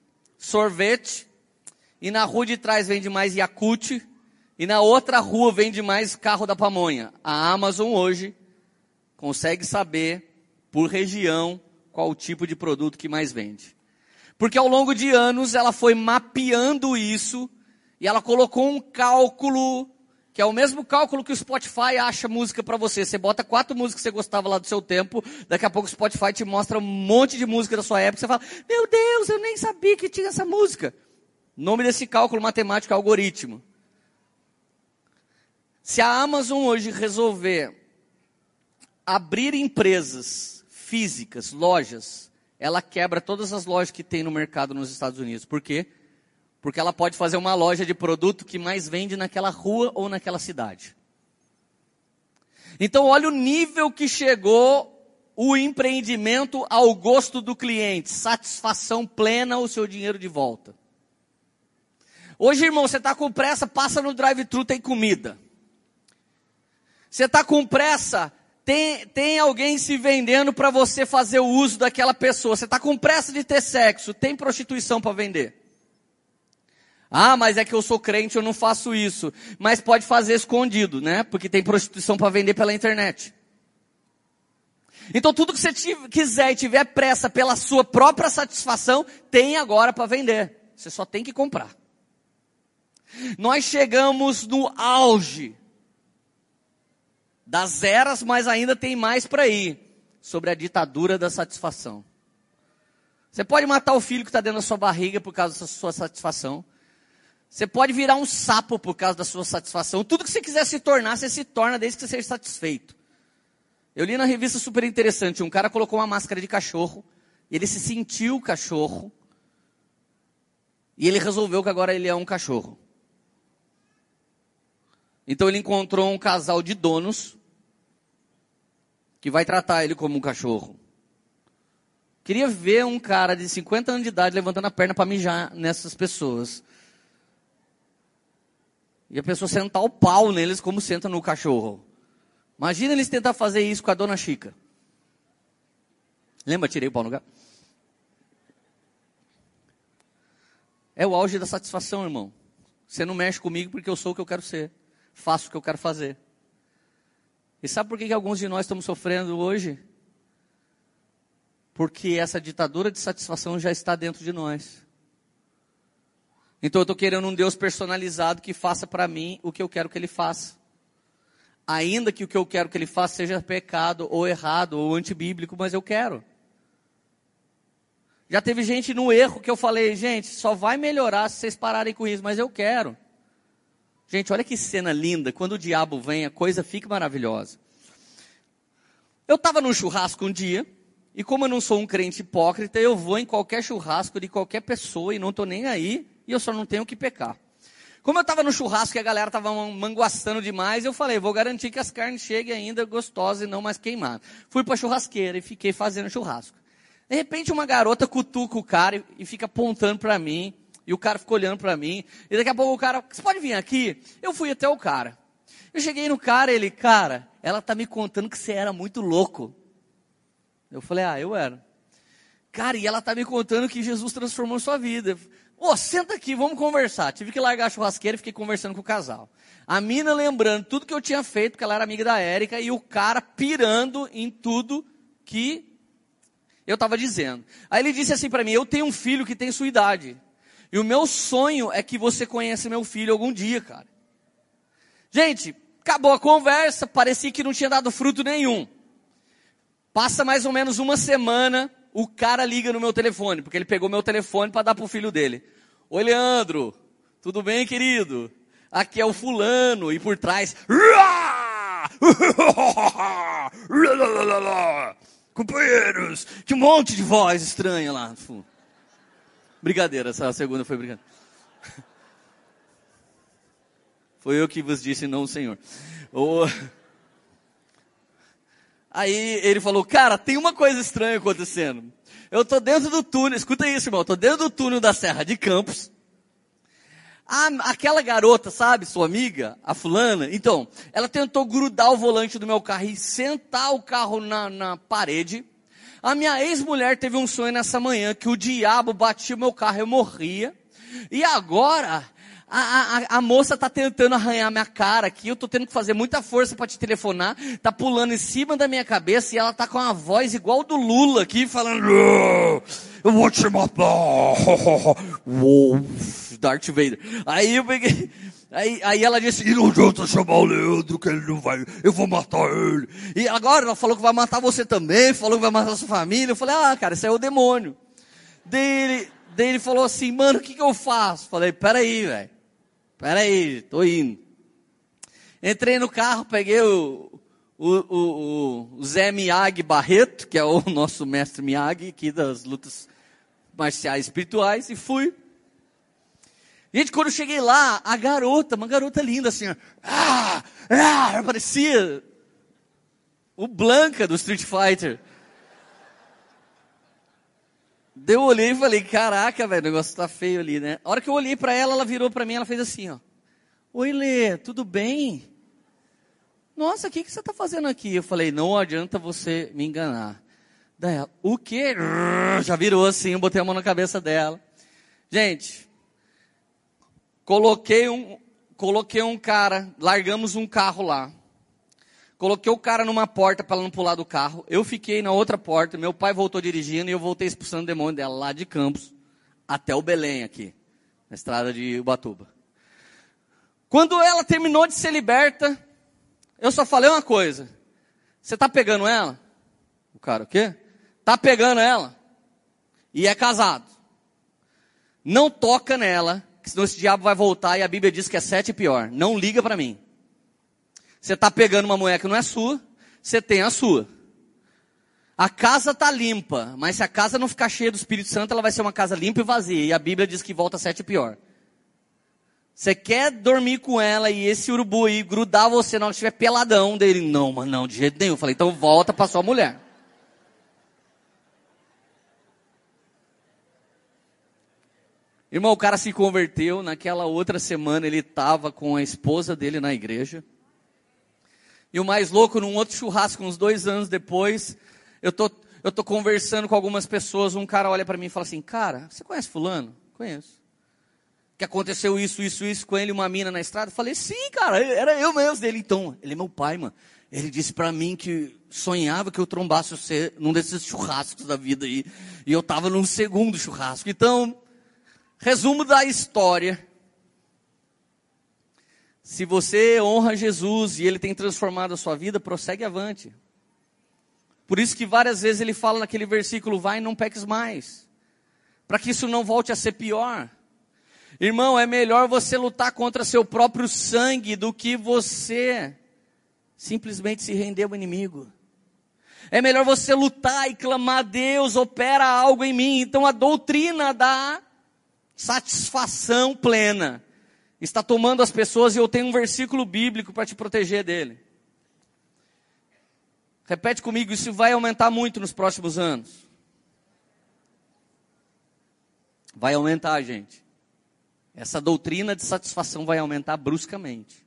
[0.43, 1.25] sorvete
[2.01, 4.01] e na rua de trás vende mais Yakult
[4.59, 7.13] e na outra rua vende mais carro da pamonha.
[7.23, 8.35] A Amazon hoje
[9.15, 10.35] consegue saber
[10.69, 11.61] por região
[11.93, 13.73] qual o tipo de produto que mais vende.
[14.37, 17.49] Porque ao longo de anos ela foi mapeando isso
[18.01, 19.89] e ela colocou um cálculo
[20.33, 23.05] que é o mesmo cálculo que o Spotify acha música para você.
[23.05, 25.91] Você bota quatro músicas que você gostava lá do seu tempo, daqui a pouco o
[25.91, 29.39] Spotify te mostra um monte de música da sua época, você fala, meu Deus, eu
[29.39, 30.93] nem sabia que tinha essa música.
[31.55, 33.61] Nome desse cálculo matemático é algoritmo.
[35.83, 37.75] Se a Amazon hoje resolver
[39.05, 45.19] abrir empresas físicas, lojas, ela quebra todas as lojas que tem no mercado nos Estados
[45.19, 45.45] Unidos.
[45.45, 45.87] Por quê?
[46.63, 50.39] Porque ela pode fazer uma loja de produto que mais vende naquela rua ou naquela
[50.39, 50.95] cidade.
[52.79, 54.89] Então, olha o nível que chegou
[55.35, 60.73] o empreendimento ao gosto do cliente, satisfação plena, o seu dinheiro de volta.
[62.39, 65.37] Hoje, irmão, você está com pressa, passa no drive-thru, tem comida.
[67.09, 68.31] Você está com pressa,
[68.63, 72.55] tem, tem alguém se vendendo para você fazer o uso daquela pessoa.
[72.55, 75.62] Você está com pressa de ter sexo, tem prostituição para vender.
[77.15, 79.31] Ah, mas é que eu sou crente, eu não faço isso.
[79.59, 81.21] Mas pode fazer escondido, né?
[81.21, 83.31] Porque tem prostituição para vender pela internet.
[85.13, 85.71] Então tudo que você
[86.09, 90.71] quiser e tiver pressa pela sua própria satisfação, tem agora para vender.
[90.75, 91.69] Você só tem que comprar.
[93.37, 95.55] Nós chegamos no auge
[97.45, 99.79] das eras, mas ainda tem mais para ir
[100.19, 102.03] sobre a ditadura da satisfação.
[103.31, 105.91] Você pode matar o filho que está dentro da sua barriga por causa da sua
[105.91, 106.65] satisfação.
[107.53, 110.03] Você pode virar um sapo por causa da sua satisfação.
[110.03, 112.95] Tudo que você quiser se tornar, você se torna desde que você seja satisfeito.
[113.95, 117.05] Eu li na revista super interessante, um cara colocou uma máscara de cachorro,
[117.51, 119.11] ele se sentiu cachorro,
[120.97, 122.75] e ele resolveu que agora ele é um cachorro.
[125.27, 127.37] Então ele encontrou um casal de donos
[129.21, 130.75] que vai tratar ele como um cachorro.
[132.23, 135.93] Queria ver um cara de 50 anos de idade levantando a perna para mijar nessas
[135.93, 136.63] pessoas.
[139.13, 141.85] E a pessoa sentar o pau neles como senta no cachorro.
[142.57, 144.55] Imagina eles tentar fazer isso com a dona Chica.
[146.43, 147.21] Lembra, tirei o pau no lugar?
[150.95, 152.33] É o auge da satisfação, irmão.
[152.87, 154.71] Você não mexe comigo porque eu sou o que eu quero ser.
[155.13, 156.17] Faço o que eu quero fazer.
[157.61, 159.79] E sabe por que, que alguns de nós estamos sofrendo hoje?
[161.71, 164.82] Porque essa ditadura de satisfação já está dentro de nós.
[166.65, 169.89] Então eu estou querendo um Deus personalizado que faça para mim o que eu quero
[169.89, 170.55] que Ele faça.
[171.67, 175.57] Ainda que o que eu quero que Ele faça seja pecado, ou errado, ou antibíblico,
[175.59, 176.23] mas eu quero.
[178.29, 181.93] Já teve gente no erro que eu falei, gente, só vai melhorar se vocês pararem
[181.93, 182.95] com isso, mas eu quero.
[184.07, 185.33] Gente, olha que cena linda.
[185.33, 187.59] Quando o diabo vem, a coisa fica maravilhosa.
[189.27, 190.65] Eu estava num churrasco um dia,
[191.13, 194.61] e como eu não sou um crente hipócrita, eu vou em qualquer churrasco de qualquer
[194.61, 197.37] pessoa e não estou nem aí, e eu só não tenho que pecar.
[198.03, 201.71] Como eu estava no churrasco e a galera estava manguaçando demais, eu falei, vou garantir
[201.71, 204.27] que as carnes cheguem ainda gostosas e não mais queimadas.
[204.49, 206.57] Fui para a churrasqueira e fiquei fazendo churrasco.
[207.09, 210.53] De repente uma garota cutuca o cara e fica apontando para mim.
[210.85, 212.03] E o cara ficou olhando para mim.
[212.29, 214.01] E daqui a pouco o cara, você pode vir aqui?
[214.21, 215.17] Eu fui até o cara.
[215.73, 219.55] Eu cheguei no cara, ele, cara, ela tá me contando que você era muito louco.
[220.69, 221.65] Eu falei, ah, eu era.
[222.51, 225.17] Cara, e ela tá me contando que Jesus transformou sua vida.
[225.57, 227.11] Ô, oh, senta aqui, vamos conversar.
[227.13, 229.29] Tive que largar a churrasqueira e fiquei conversando com o casal.
[229.65, 232.69] A mina lembrando tudo que eu tinha feito, porque ela era amiga da Érica, e
[232.69, 234.85] o cara pirando em tudo
[235.23, 235.73] que
[236.67, 237.45] eu estava dizendo.
[237.69, 240.17] Aí ele disse assim para mim: Eu tenho um filho que tem sua idade.
[240.71, 243.87] E o meu sonho é que você conheça meu filho algum dia, cara.
[245.11, 248.67] Gente, acabou a conversa, parecia que não tinha dado fruto nenhum.
[249.93, 253.87] Passa mais ou menos uma semana, o cara liga no meu telefone, porque ele pegou
[253.87, 255.43] meu telefone para dar pro filho dele.
[255.89, 256.73] Oi, Leandro,
[257.21, 258.31] tudo bem, querido?
[258.71, 260.55] Aqui é o fulano, e por trás.
[265.33, 268.15] Companheiros, que monte de voz estranha lá.
[269.61, 271.13] Brincadeira, essa segunda foi brincadeira.
[274.19, 275.57] Foi eu que vos disse, não o Senhor.
[276.13, 276.45] Oh.
[278.93, 281.91] Aí ele falou, cara, tem uma coisa estranha acontecendo.
[282.29, 285.35] Eu tô dentro do túnel, escuta isso, irmão, tô dentro do túnel da Serra de
[285.35, 285.91] Campos.
[287.27, 292.45] Ah, aquela garota, sabe, sua amiga, a fulana, então, ela tentou grudar o volante do
[292.45, 295.43] meu carro e sentar o carro na, na parede.
[296.01, 299.77] A minha ex-mulher teve um sonho nessa manhã que o diabo batia o meu carro
[299.77, 300.53] e eu morria.
[301.09, 302.03] E agora,
[302.55, 305.93] a, a, a, moça tá tentando arranhar minha cara aqui, eu tô tendo que fazer
[305.93, 309.65] muita força para te telefonar, tá pulando em cima da minha cabeça e ela tá
[309.65, 311.83] com uma voz igual do Lula aqui, falando,
[313.03, 314.35] eu vou te matar,
[316.39, 316.99] Darth Vader.
[317.25, 318.11] Aí eu peguei,
[318.51, 321.91] aí, aí ela disse, e não adianta chamar o Leandro que ele não vai, eu
[321.91, 322.87] vou matar ele.
[323.15, 326.33] E agora ela falou que vai matar você também, falou que vai matar sua família,
[326.33, 327.75] eu falei, ah cara, isso é o demônio.
[328.45, 331.27] Daí daí ele falou assim, mano, o que que eu faço?
[331.29, 332.32] Falei, peraí, velho.
[333.03, 334.17] Peraí, tô indo.
[335.41, 337.11] Entrei no carro, peguei o,
[337.57, 342.87] o, o, o Zé Miyagi Barreto, que é o nosso mestre Miyagi aqui das lutas
[343.57, 345.13] marciais espirituais, e fui.
[346.73, 349.47] Gente, quando eu cheguei lá, a garota, uma garota linda assim,
[349.83, 352.01] ah, ah, parecia
[353.35, 354.97] o Blanca do Street Fighter.
[358.05, 360.77] Deu eu olhei e falei, caraca, velho, o negócio tá feio ali, né?
[360.83, 362.99] A hora que eu olhei para ela, ela virou para mim, ela fez assim, ó.
[363.71, 365.23] Oi, Lê, tudo bem?
[366.53, 367.95] Nossa, o que, que você tá fazendo aqui?
[367.95, 370.21] Eu falei, não adianta você me enganar.
[370.77, 371.73] Daí ela, o quê?
[372.43, 374.37] Já virou assim, eu botei a mão na cabeça dela.
[375.09, 375.69] Gente,
[377.23, 378.19] coloquei um,
[378.57, 381.09] coloquei um cara, largamos um carro lá.
[382.23, 384.45] Coloquei o cara numa porta para ela não pular do carro.
[384.47, 385.77] Eu fiquei na outra porta.
[385.77, 388.93] Meu pai voltou dirigindo e eu voltei expulsando o demônio dela lá de Campos
[389.45, 390.55] até o Belém aqui,
[391.09, 392.33] na estrada de Ubatuba.
[393.67, 395.61] Quando ela terminou de ser liberta,
[396.39, 397.49] eu só falei uma coisa.
[398.21, 399.19] Você tá pegando ela?
[399.93, 400.55] O cara, o quê?
[401.03, 401.93] Tá pegando ela.
[402.93, 403.65] E é casado.
[405.03, 408.21] Não toca nela, que senão esse diabo vai voltar e a Bíblia diz que é
[408.21, 408.89] sete pior.
[408.89, 409.82] Não liga para mim.
[411.03, 412.61] Você está pegando uma mulher que não é sua,
[413.01, 413.85] você tem a sua.
[415.17, 418.41] A casa está limpa, mas se a casa não ficar cheia do Espírito Santo, ela
[418.41, 419.65] vai ser uma casa limpa e vazia.
[419.65, 421.17] E a Bíblia diz que volta sete pior.
[422.55, 426.11] Você quer dormir com ela e esse urubu aí grudar você na hora que estiver
[426.11, 427.01] peladão dele?
[427.01, 428.13] Não, mas não, de jeito nenhum.
[428.13, 429.59] Eu falei, então volta para sua mulher.
[435.29, 439.73] Irmão, o cara se converteu, naquela outra semana ele estava com a esposa dele na
[439.73, 440.23] igreja.
[441.73, 444.55] E o mais louco, num outro churrasco, uns dois anos depois,
[445.01, 445.29] eu tô,
[445.63, 448.87] eu tô conversando com algumas pessoas, um cara olha para mim e fala assim, cara,
[448.91, 449.75] você conhece fulano?
[449.93, 450.39] Conheço.
[451.35, 453.71] Que aconteceu isso, isso, isso com ele, uma mina na estrada?
[453.71, 455.57] Eu falei, sim, cara, era eu mesmo dele.
[455.57, 456.73] Então, ele é meu pai, mano.
[457.11, 461.65] Ele disse para mim que sonhava que eu trombasse você num desses churrascos da vida
[461.65, 461.85] aí.
[462.25, 463.89] E eu tava num segundo churrasco.
[463.89, 464.37] Então,
[465.17, 466.67] resumo da história.
[469.03, 473.13] Se você honra Jesus e ele tem transformado a sua vida, prossegue avante.
[474.47, 477.85] Por isso que várias vezes ele fala naquele versículo: vai e não peques mais.
[478.65, 480.29] Para que isso não volte a ser pior.
[481.19, 485.75] Irmão, é melhor você lutar contra seu próprio sangue do que você
[486.55, 488.31] simplesmente se render ao inimigo.
[489.29, 492.79] É melhor você lutar e clamar: Deus, opera algo em mim.
[492.79, 494.41] Então a doutrina da
[495.13, 497.03] satisfação plena
[497.65, 501.19] está tomando as pessoas e eu tenho um versículo bíblico para te proteger dele.
[503.45, 506.27] Repete comigo, isso vai aumentar muito nos próximos anos.
[509.35, 510.43] Vai aumentar, gente.
[511.35, 514.23] Essa doutrina de satisfação vai aumentar bruscamente.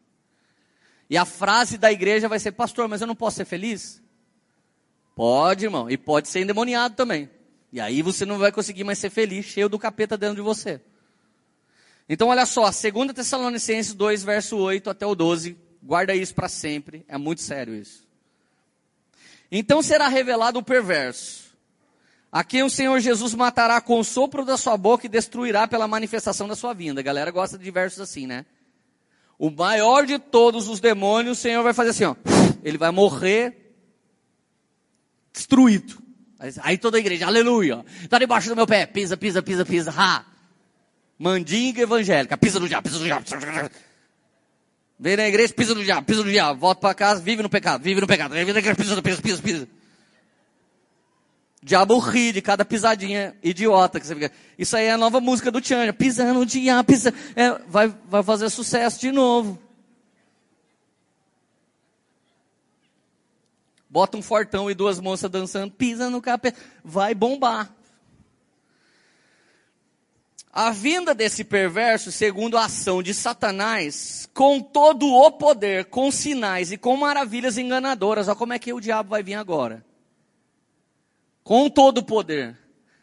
[1.08, 4.02] E a frase da igreja vai ser: Pastor, mas eu não posso ser feliz?
[5.14, 5.88] Pode, irmão.
[5.88, 7.30] E pode ser endemoniado também.
[7.72, 10.80] E aí você não vai conseguir mais ser feliz, cheio do capeta dentro de você.
[12.08, 17.04] Então, olha só, 2 Tessalonicenses 2, verso 8 até o 12, guarda isso para sempre,
[17.08, 18.06] é muito sério isso.
[19.50, 21.46] Então será revelado o perverso,
[22.30, 25.86] a quem o Senhor Jesus matará com o sopro da sua boca e destruirá pela
[25.86, 27.00] manifestação da sua vinda.
[27.00, 28.44] A galera gosta de versos assim, né?
[29.38, 32.16] O maior de todos os demônios, o Senhor vai fazer assim, ó.
[32.62, 33.74] Ele vai morrer
[35.32, 36.02] destruído.
[36.62, 40.24] Aí toda a igreja, aleluia, está debaixo do meu pé, pisa, pisa, pisa, pisa, ha.
[41.18, 43.24] Mandinga evangélica, pisa no diabo, pisa no diabo.
[44.98, 47.82] Vem na igreja, pisa no diabo, pisa no diabo, volta para casa, vive no pecado,
[47.82, 48.32] vive no pecado.
[48.32, 49.68] Vem na igreja, pisa, pisa, pisa, pisa.
[51.62, 54.32] Diabo ri de cada pisadinha idiota que você fica.
[54.58, 58.22] Isso aí é a nova música do Tchan, pisando no diabo, pisa, é, vai, vai
[58.22, 59.58] fazer sucesso de novo.
[63.88, 67.74] Bota um fortão e duas moças dançando, pisa no capeta, vai bombar.
[70.58, 76.72] A vinda desse perverso, segundo a ação de Satanás, com todo o poder, com sinais
[76.72, 78.26] e com maravilhas enganadoras.
[78.26, 79.84] Olha como é que o diabo vai vir agora.
[81.44, 82.56] Com todo o poder,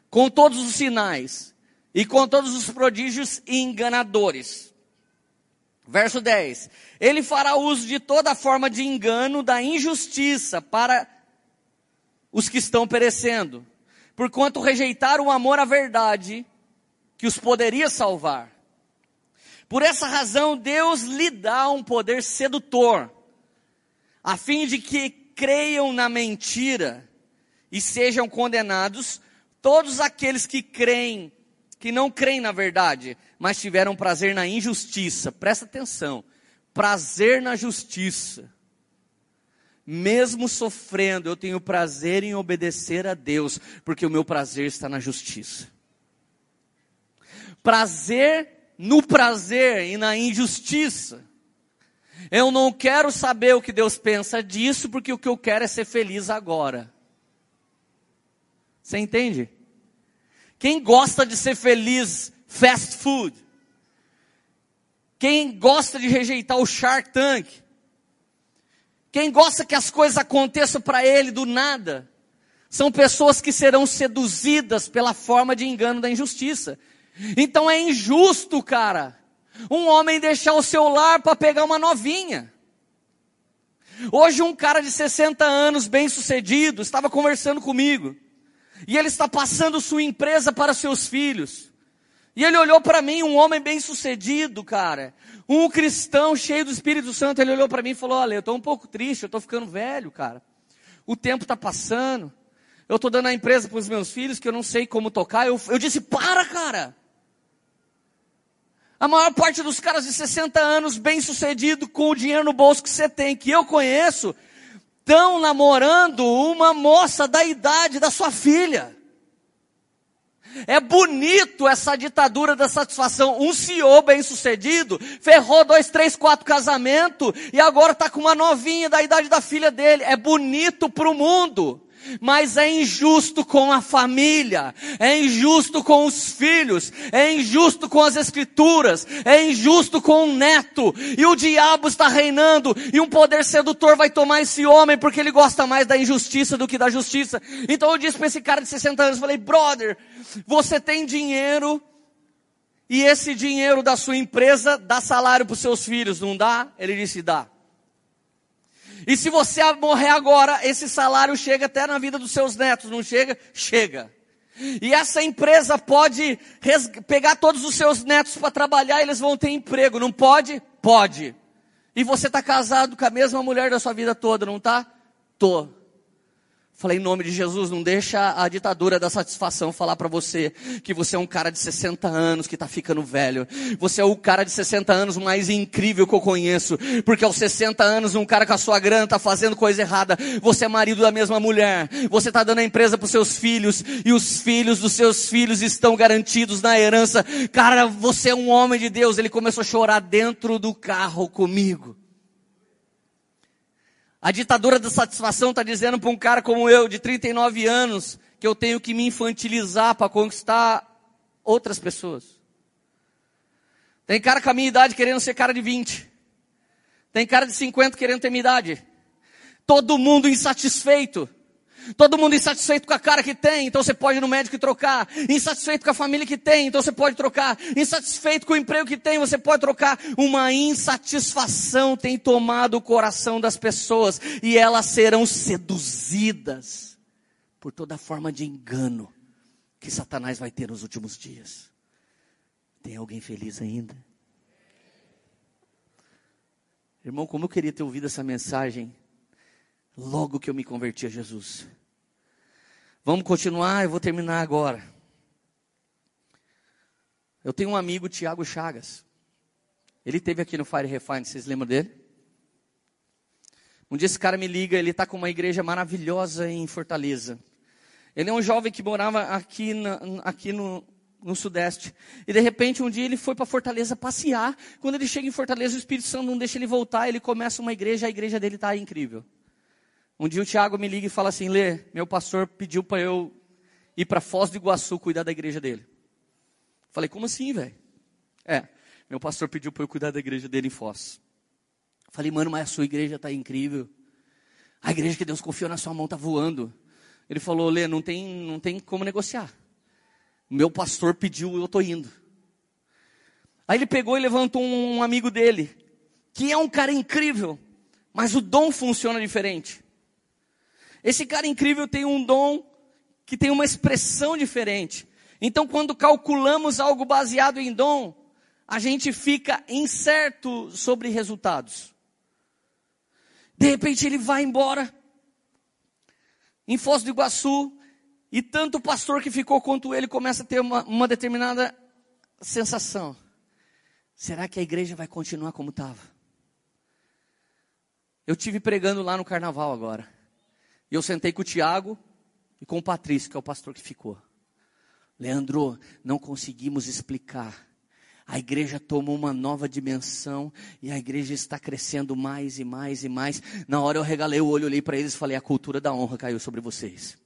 [0.09, 1.53] com todos os sinais
[1.93, 4.73] e com todos os prodígios enganadores.
[5.87, 11.07] Verso 10: Ele fará uso de toda forma de engano, da injustiça para
[12.31, 13.63] os que estão perecendo,
[14.15, 16.47] porquanto rejeitaram o amor à verdade
[17.17, 18.51] que os poderia salvar.
[19.67, 23.11] Por essa razão, Deus lhe dá um poder sedutor,
[24.23, 27.09] a fim de que creiam na mentira
[27.71, 29.19] e sejam condenados
[29.61, 31.31] todos aqueles que creem,
[31.79, 35.31] que não creem na verdade, mas tiveram prazer na injustiça.
[35.31, 36.23] Presta atenção.
[36.73, 38.47] Prazer na justiça.
[39.85, 44.99] Mesmo sofrendo, eu tenho prazer em obedecer a Deus, porque o meu prazer está na
[44.99, 45.72] justiça.
[47.63, 51.23] Prazer no prazer e na injustiça.
[52.29, 55.67] Eu não quero saber o que Deus pensa disso, porque o que eu quero é
[55.67, 56.93] ser feliz agora.
[58.81, 59.49] Você entende?
[60.59, 63.35] Quem gosta de ser feliz fast food.
[65.17, 67.47] Quem gosta de rejeitar o Shark Tank.
[69.11, 72.09] Quem gosta que as coisas aconteçam para ele do nada.
[72.69, 76.77] São pessoas que serão seduzidas pela forma de engano da injustiça.
[77.37, 79.17] Então é injusto, cara,
[79.69, 82.51] um homem deixar o seu lar para pegar uma novinha.
[84.11, 88.15] Hoje um cara de 60 anos, bem sucedido, estava conversando comigo.
[88.87, 91.71] E ele está passando sua empresa para seus filhos.
[92.35, 95.13] E ele olhou para mim, um homem bem sucedido, cara.
[95.47, 97.39] Um cristão cheio do Espírito Santo.
[97.39, 99.67] Ele olhou para mim e falou: Olha, eu estou um pouco triste, eu estou ficando
[99.67, 100.41] velho, cara.
[101.05, 102.33] O tempo está passando.
[102.89, 105.45] Eu estou dando a empresa para os meus filhos que eu não sei como tocar.
[105.45, 106.95] Eu, eu disse: Para, cara.
[109.03, 112.81] A maior parte dos caras de 60 anos, bem sucedido, com o dinheiro no bolso
[112.81, 114.33] que você tem, que eu conheço,
[115.01, 118.95] estão namorando uma moça da idade da sua filha.
[120.65, 123.41] É bonito essa ditadura da satisfação.
[123.41, 128.89] Um CEO bem sucedido ferrou dois, três, quatro casamentos e agora está com uma novinha
[128.89, 130.03] da idade da filha dele.
[130.03, 131.85] É bonito para o mundo
[132.19, 138.15] mas é injusto com a família, é injusto com os filhos, é injusto com as
[138.15, 143.95] escrituras, é injusto com o neto, e o diabo está reinando, e um poder sedutor
[143.95, 147.41] vai tomar esse homem porque ele gosta mais da injustiça do que da justiça.
[147.67, 149.97] Então eu disse para esse cara de 60 anos, falei, brother,
[150.45, 151.81] você tem dinheiro,
[152.89, 156.67] e esse dinheiro da sua empresa dá salário para os seus filhos, não dá?
[156.77, 157.47] Ele disse, dá.
[159.05, 163.03] E se você morrer agora, esse salário chega até na vida dos seus netos, não
[163.03, 163.37] chega?
[163.53, 164.11] Chega.
[164.81, 166.37] E essa empresa pode
[167.07, 170.61] pegar todos os seus netos para trabalhar, eles vão ter emprego, não pode?
[170.81, 171.35] Pode.
[171.95, 174.85] E você está casado com a mesma mulher da sua vida toda, não está?
[175.37, 175.82] Tô.
[176.75, 180.51] Falei, em nome de Jesus, não deixa a ditadura da satisfação falar para você
[180.83, 183.47] que você é um cara de 60 anos que está ficando velho.
[183.79, 186.77] Você é o cara de 60 anos mais incrível que eu conheço.
[187.05, 190.17] Porque aos 60 anos, um cara com a sua grana está fazendo coisa errada.
[190.41, 191.89] Você é marido da mesma mulher.
[192.09, 193.83] Você está dando a empresa para seus filhos.
[194.03, 197.23] E os filhos dos seus filhos estão garantidos na herança.
[197.53, 199.17] Cara, você é um homem de Deus.
[199.17, 202.02] Ele começou a chorar dentro do carro comigo.
[204.23, 208.47] A ditadura da satisfação está dizendo para um cara como eu, de 39 anos, que
[208.47, 210.89] eu tenho que me infantilizar para conquistar
[211.43, 212.39] outras pessoas.
[214.07, 216.09] Tem cara com a minha idade querendo ser cara de 20.
[217.11, 218.81] Tem cara de 50 querendo ter minha idade.
[219.67, 221.27] Todo mundo insatisfeito.
[221.97, 224.59] Todo mundo insatisfeito com a cara que tem, então você pode ir no médico e
[224.59, 225.07] trocar.
[225.29, 227.57] Insatisfeito com a família que tem, então você pode trocar.
[227.75, 229.99] Insatisfeito com o emprego que tem, você pode trocar.
[230.17, 236.97] Uma insatisfação tem tomado o coração das pessoas e elas serão seduzidas
[237.59, 239.13] por toda forma de engano
[239.79, 241.69] que Satanás vai ter nos últimos dias.
[242.81, 243.95] Tem alguém feliz ainda?
[247.03, 248.93] Irmão, como eu queria ter ouvido essa mensagem
[249.97, 251.67] logo que eu me converti a Jesus.
[253.03, 254.83] Vamos continuar, eu vou terminar agora.
[257.43, 259.05] Eu tenho um amigo, Tiago Chagas.
[260.05, 261.91] Ele teve aqui no Fire Refine, vocês lembram dele?
[263.91, 267.37] Um dia esse cara me liga, ele está com uma igreja maravilhosa em Fortaleza.
[268.15, 270.83] Ele é um jovem que morava aqui, na, aqui no,
[271.21, 271.93] no Sudeste.
[272.27, 274.57] E de repente, um dia ele foi para Fortaleza passear.
[274.79, 277.07] Quando ele chega em Fortaleza, o Espírito Santo não deixa ele voltar.
[277.07, 279.23] Ele começa uma igreja, a igreja dele está incrível.
[280.23, 283.29] Um dia o Tiago me liga e fala assim: Lê, meu pastor pediu para eu
[283.97, 285.85] ir para Foz do Iguaçu cuidar da igreja dele.
[286.93, 287.75] Falei, como assim, velho?
[288.45, 288.65] É,
[289.09, 291.19] meu pastor pediu para eu cuidar da igreja dele em Foz.
[292.09, 293.89] Falei, mano, mas a sua igreja está incrível.
[294.81, 296.73] A igreja que Deus confiou na sua mão está voando.
[297.29, 299.53] Ele falou, Lê, não tem, não tem como negociar.
[300.49, 302.09] Meu pastor pediu, eu estou indo.
[303.67, 305.69] Aí ele pegou e levantou um, amigo dele,
[306.33, 307.59] que é um cara incrível,
[308.13, 309.82] mas o dom funciona diferente.
[311.03, 312.65] Esse cara incrível tem um dom
[313.25, 315.07] que tem uma expressão diferente.
[315.41, 318.15] Então, quando calculamos algo baseado em dom,
[318.67, 321.93] a gente fica incerto sobre resultados.
[323.57, 324.93] De repente ele vai embora.
[326.67, 327.77] Em Foz do Iguaçu.
[328.31, 331.77] E tanto o pastor que ficou quanto ele começa a ter uma, uma determinada
[332.41, 333.15] sensação.
[334.15, 335.99] Será que a igreja vai continuar como estava?
[338.25, 340.07] Eu tive pregando lá no carnaval agora.
[340.93, 341.97] E eu sentei com o Tiago
[342.61, 344.15] e com o Patrício, que é o pastor que ficou.
[345.19, 347.73] Leandro, não conseguimos explicar
[348.25, 350.51] a igreja tomou uma nova dimensão
[350.81, 353.41] e a igreja está crescendo mais e mais e mais.
[353.67, 356.17] Na hora eu regalei o olho, olhei para eles e falei: a cultura da honra
[356.17, 357.17] caiu sobre vocês.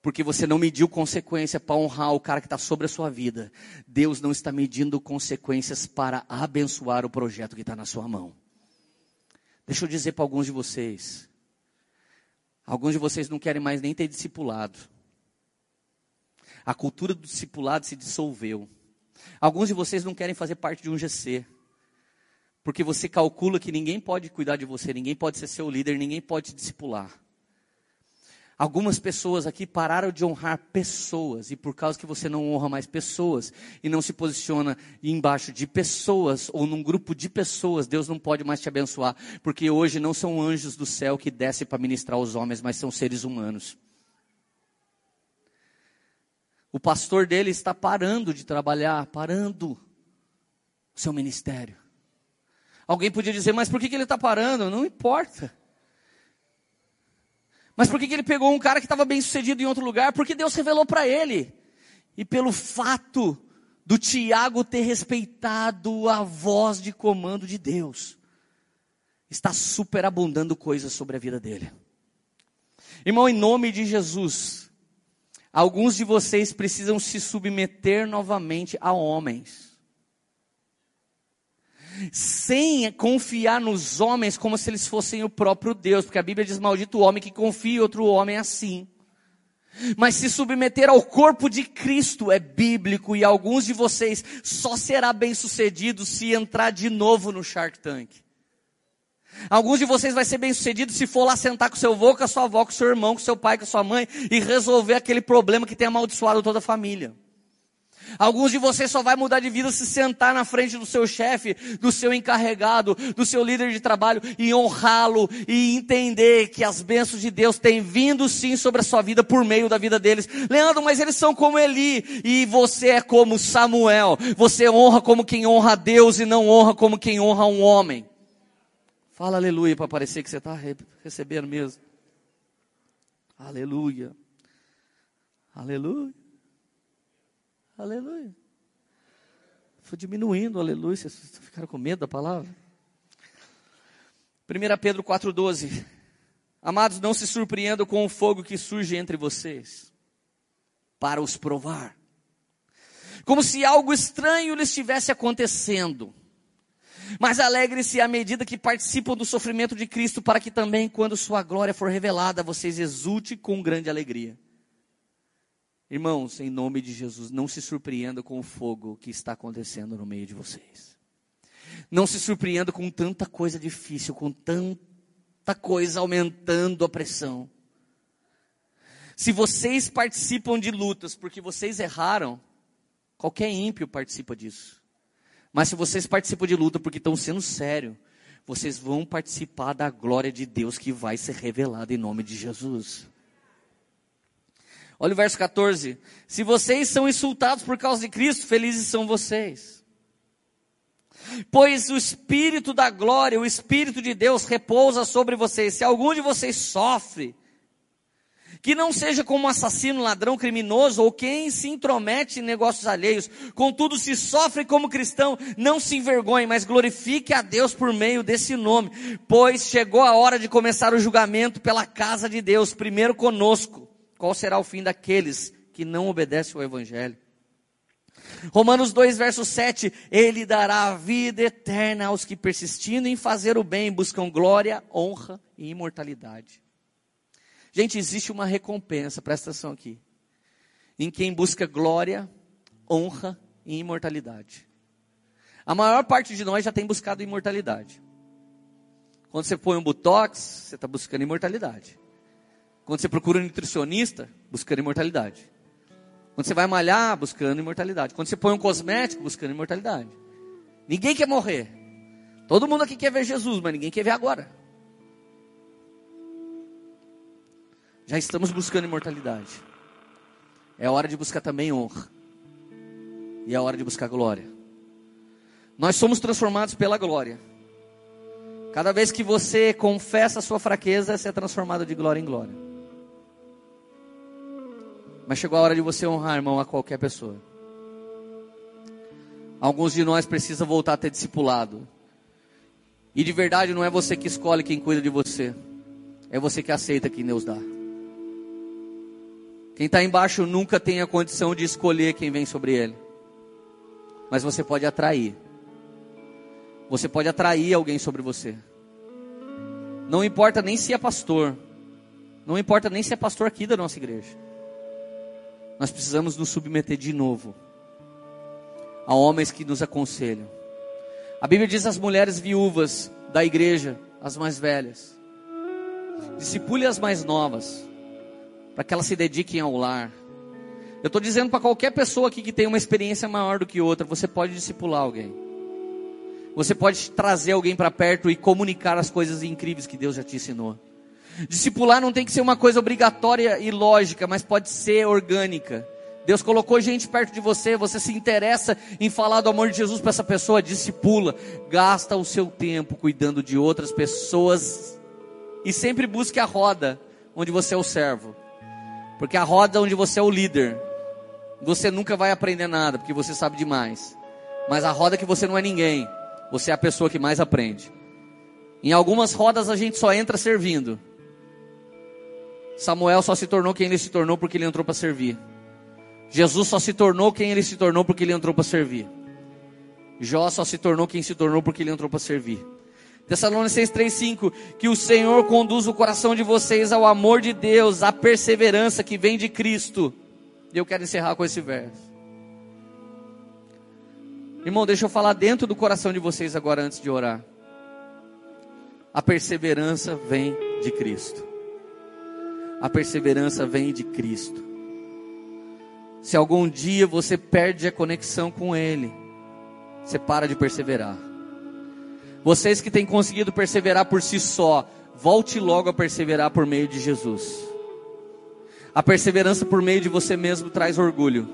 [0.00, 3.52] Porque você não mediu consequência para honrar o cara que está sobre a sua vida.
[3.86, 8.34] Deus não está medindo consequências para abençoar o projeto que está na sua mão.
[9.66, 11.27] Deixa eu dizer para alguns de vocês.
[12.68, 14.78] Alguns de vocês não querem mais nem ter discipulado.
[16.66, 18.68] A cultura do discipulado se dissolveu.
[19.40, 21.46] Alguns de vocês não querem fazer parte de um GC.
[22.62, 26.20] Porque você calcula que ninguém pode cuidar de você, ninguém pode ser seu líder, ninguém
[26.20, 27.18] pode te discipular.
[28.58, 32.88] Algumas pessoas aqui pararam de honrar pessoas, e por causa que você não honra mais
[32.88, 33.52] pessoas,
[33.84, 38.42] e não se posiciona embaixo de pessoas, ou num grupo de pessoas, Deus não pode
[38.42, 39.14] mais te abençoar,
[39.44, 42.90] porque hoje não são anjos do céu que descem para ministrar os homens, mas são
[42.90, 43.78] seres humanos.
[46.72, 49.80] O pastor dele está parando de trabalhar, parando
[50.96, 51.76] o seu ministério.
[52.88, 54.68] Alguém podia dizer, mas por que, que ele está parando?
[54.68, 55.56] Não importa.
[57.78, 60.12] Mas por que, que ele pegou um cara que estava bem sucedido em outro lugar?
[60.12, 61.54] Porque Deus revelou para ele.
[62.14, 63.38] E pelo fato
[63.86, 68.18] do Tiago ter respeitado a voz de comando de Deus,
[69.30, 71.70] está superabundando coisas sobre a vida dele.
[73.06, 74.68] Irmão, em nome de Jesus,
[75.52, 79.67] Alguns de vocês precisam se submeter novamente a homens.
[82.12, 86.58] Sem confiar nos homens como se eles fossem o próprio Deus, porque a Bíblia diz:
[86.58, 88.86] maldito o homem que confia em outro homem assim.
[89.96, 95.12] Mas se submeter ao corpo de Cristo é bíblico e alguns de vocês só será
[95.12, 98.10] bem sucedido se entrar de novo no Shark Tank.
[99.48, 102.24] Alguns de vocês vai ser bem sucedido se for lá sentar com seu avô, com
[102.24, 105.20] a sua avó, com seu irmão, com seu pai, com sua mãe e resolver aquele
[105.20, 107.14] problema que tem amaldiçoado toda a família.
[108.18, 111.54] Alguns de vocês só vai mudar de vida se sentar na frente do seu chefe,
[111.80, 117.20] do seu encarregado, do seu líder de trabalho e honrá-lo e entender que as bênçãos
[117.20, 120.28] de Deus têm vindo sim sobre a sua vida por meio da vida deles.
[120.48, 124.16] Leandro, mas eles são como Eli e você é como Samuel.
[124.36, 128.04] Você honra como quem honra a Deus e não honra como quem honra um homem.
[129.12, 130.56] Fala aleluia para parecer que você está
[131.02, 131.82] recebendo mesmo.
[133.36, 134.12] Aleluia.
[135.54, 136.14] Aleluia.
[137.78, 138.34] Aleluia.
[139.84, 140.96] Foi diminuindo, aleluia.
[140.96, 142.52] Vocês ficaram com medo da palavra?
[144.50, 145.86] 1 Pedro 4,12.
[146.60, 149.92] Amados, não se surpreendam com o fogo que surge entre vocês,
[150.98, 151.96] para os provar.
[153.24, 156.12] Como se algo estranho lhe estivesse acontecendo.
[157.20, 161.44] Mas alegre-se à medida que participam do sofrimento de Cristo, para que também, quando sua
[161.44, 164.36] glória for revelada, vocês exulte com grande alegria.
[165.90, 170.04] Irmãos, em nome de Jesus, não se surpreenda com o fogo que está acontecendo no
[170.04, 170.98] meio de vocês.
[171.90, 177.48] Não se surpreenda com tanta coisa difícil, com tanta coisa aumentando a pressão.
[179.16, 182.38] Se vocês participam de lutas porque vocês erraram,
[183.16, 184.82] qualquer ímpio participa disso.
[185.52, 187.96] Mas se vocês participam de luta porque estão sendo sério,
[188.46, 193.08] vocês vão participar da glória de Deus que vai ser revelada em nome de Jesus.
[194.98, 195.98] Olha o verso 14.
[196.26, 199.84] Se vocês são insultados por causa de Cristo, felizes são vocês.
[201.50, 205.74] Pois o Espírito da glória, o Espírito de Deus repousa sobre vocês.
[205.74, 207.34] Se algum de vocês sofre,
[208.60, 213.30] que não seja como assassino, ladrão, criminoso ou quem se intromete em negócios alheios.
[213.54, 218.56] Contudo, se sofre como cristão, não se envergonhe, mas glorifique a Deus por meio desse
[218.56, 218.90] nome.
[219.28, 223.87] Pois chegou a hora de começar o julgamento pela casa de Deus, primeiro conosco.
[224.18, 227.16] Qual será o fim daqueles que não obedecem ao Evangelho?
[228.52, 233.92] Romanos 2, verso 7, Ele dará vida eterna aos que persistindo em fazer o bem
[233.92, 236.60] buscam glória, honra e imortalidade.
[237.72, 240.00] Gente, existe uma recompensa, presta atenção aqui,
[240.98, 242.28] em quem busca glória,
[242.90, 244.68] honra e imortalidade.
[245.64, 248.02] A maior parte de nós já tem buscado imortalidade.
[249.30, 251.98] Quando você põe um botox, você está buscando imortalidade.
[252.88, 255.46] Quando você procura um nutricionista, buscando imortalidade.
[256.34, 258.14] Quando você vai malhar, buscando imortalidade.
[258.14, 260.08] Quando você põe um cosmético, buscando imortalidade.
[260.88, 261.70] Ninguém quer morrer.
[262.46, 264.50] Todo mundo aqui quer ver Jesus, mas ninguém quer ver agora.
[268.06, 269.50] Já estamos buscando imortalidade.
[270.78, 272.08] É hora de buscar também honra.
[273.46, 274.48] E é hora de buscar glória.
[275.76, 277.38] Nós somos transformados pela glória.
[278.72, 282.67] Cada vez que você confessa a sua fraqueza, você é transformado de glória em glória.
[285.28, 287.36] Mas chegou a hora de você honrar, irmão, a qualquer pessoa.
[289.60, 291.86] Alguns de nós precisam voltar a ter discipulado.
[293.14, 295.54] E de verdade não é você que escolhe quem cuida de você.
[296.30, 297.58] É você que aceita quem Deus dá.
[299.76, 302.96] Quem está embaixo nunca tem a condição de escolher quem vem sobre ele.
[304.30, 305.36] Mas você pode atrair.
[306.88, 308.56] Você pode atrair alguém sobre você.
[310.08, 311.54] Não importa nem se é pastor.
[312.46, 314.47] Não importa nem se é pastor aqui da nossa igreja.
[315.78, 317.54] Nós precisamos nos submeter de novo
[319.06, 320.48] a homens que nos aconselham.
[321.40, 325.16] A Bíblia diz às mulheres viúvas da igreja, as mais velhas,
[326.36, 327.88] discipule as mais novas
[328.74, 330.12] para que elas se dediquem ao lar.
[331.02, 334.04] Eu estou dizendo para qualquer pessoa aqui que tem uma experiência maior do que outra,
[334.04, 335.32] você pode discipular alguém.
[336.56, 340.36] Você pode trazer alguém para perto e comunicar as coisas incríveis que Deus já te
[340.36, 340.76] ensinou.
[341.46, 345.86] Discipular não tem que ser uma coisa obrigatória e lógica, mas pode ser orgânica.
[346.26, 350.00] Deus colocou gente perto de você, você se interessa em falar do amor de Jesus
[350.00, 351.34] para essa pessoa, discipula,
[351.70, 354.98] gasta o seu tempo cuidando de outras pessoas
[355.64, 357.00] e sempre busque a roda
[357.34, 358.36] onde você é o servo.
[359.18, 360.76] Porque a roda onde você é o líder,
[361.62, 364.14] você nunca vai aprender nada, porque você sabe demais.
[364.68, 366.06] Mas a roda que você não é ninguém,
[366.52, 367.90] você é a pessoa que mais aprende.
[368.82, 370.98] Em algumas rodas a gente só entra servindo.
[372.78, 375.36] Samuel só se tornou quem ele se tornou porque ele entrou para servir.
[376.30, 379.06] Jesus só se tornou quem ele se tornou porque ele entrou para servir.
[380.20, 382.64] Jó só se tornou quem se tornou porque ele entrou para servir.
[383.26, 388.12] Tessalonicenses 3:5, que o Senhor conduz o coração de vocês ao amor de Deus, à
[388.12, 390.14] perseverança que vem de Cristo.
[390.72, 392.08] E eu quero encerrar com esse verso.
[394.64, 397.44] Irmão, deixa eu falar dentro do coração de vocês agora antes de orar.
[399.12, 401.47] A perseverança vem de Cristo.
[402.80, 404.64] A perseverança vem de Cristo.
[406.22, 409.12] Se algum dia você perde a conexão com Ele,
[410.04, 411.16] você para de perseverar.
[412.44, 417.00] Vocês que têm conseguido perseverar por si só, volte logo a perseverar por meio de
[417.00, 417.66] Jesus.
[418.94, 421.48] A perseverança por meio de você mesmo traz orgulho.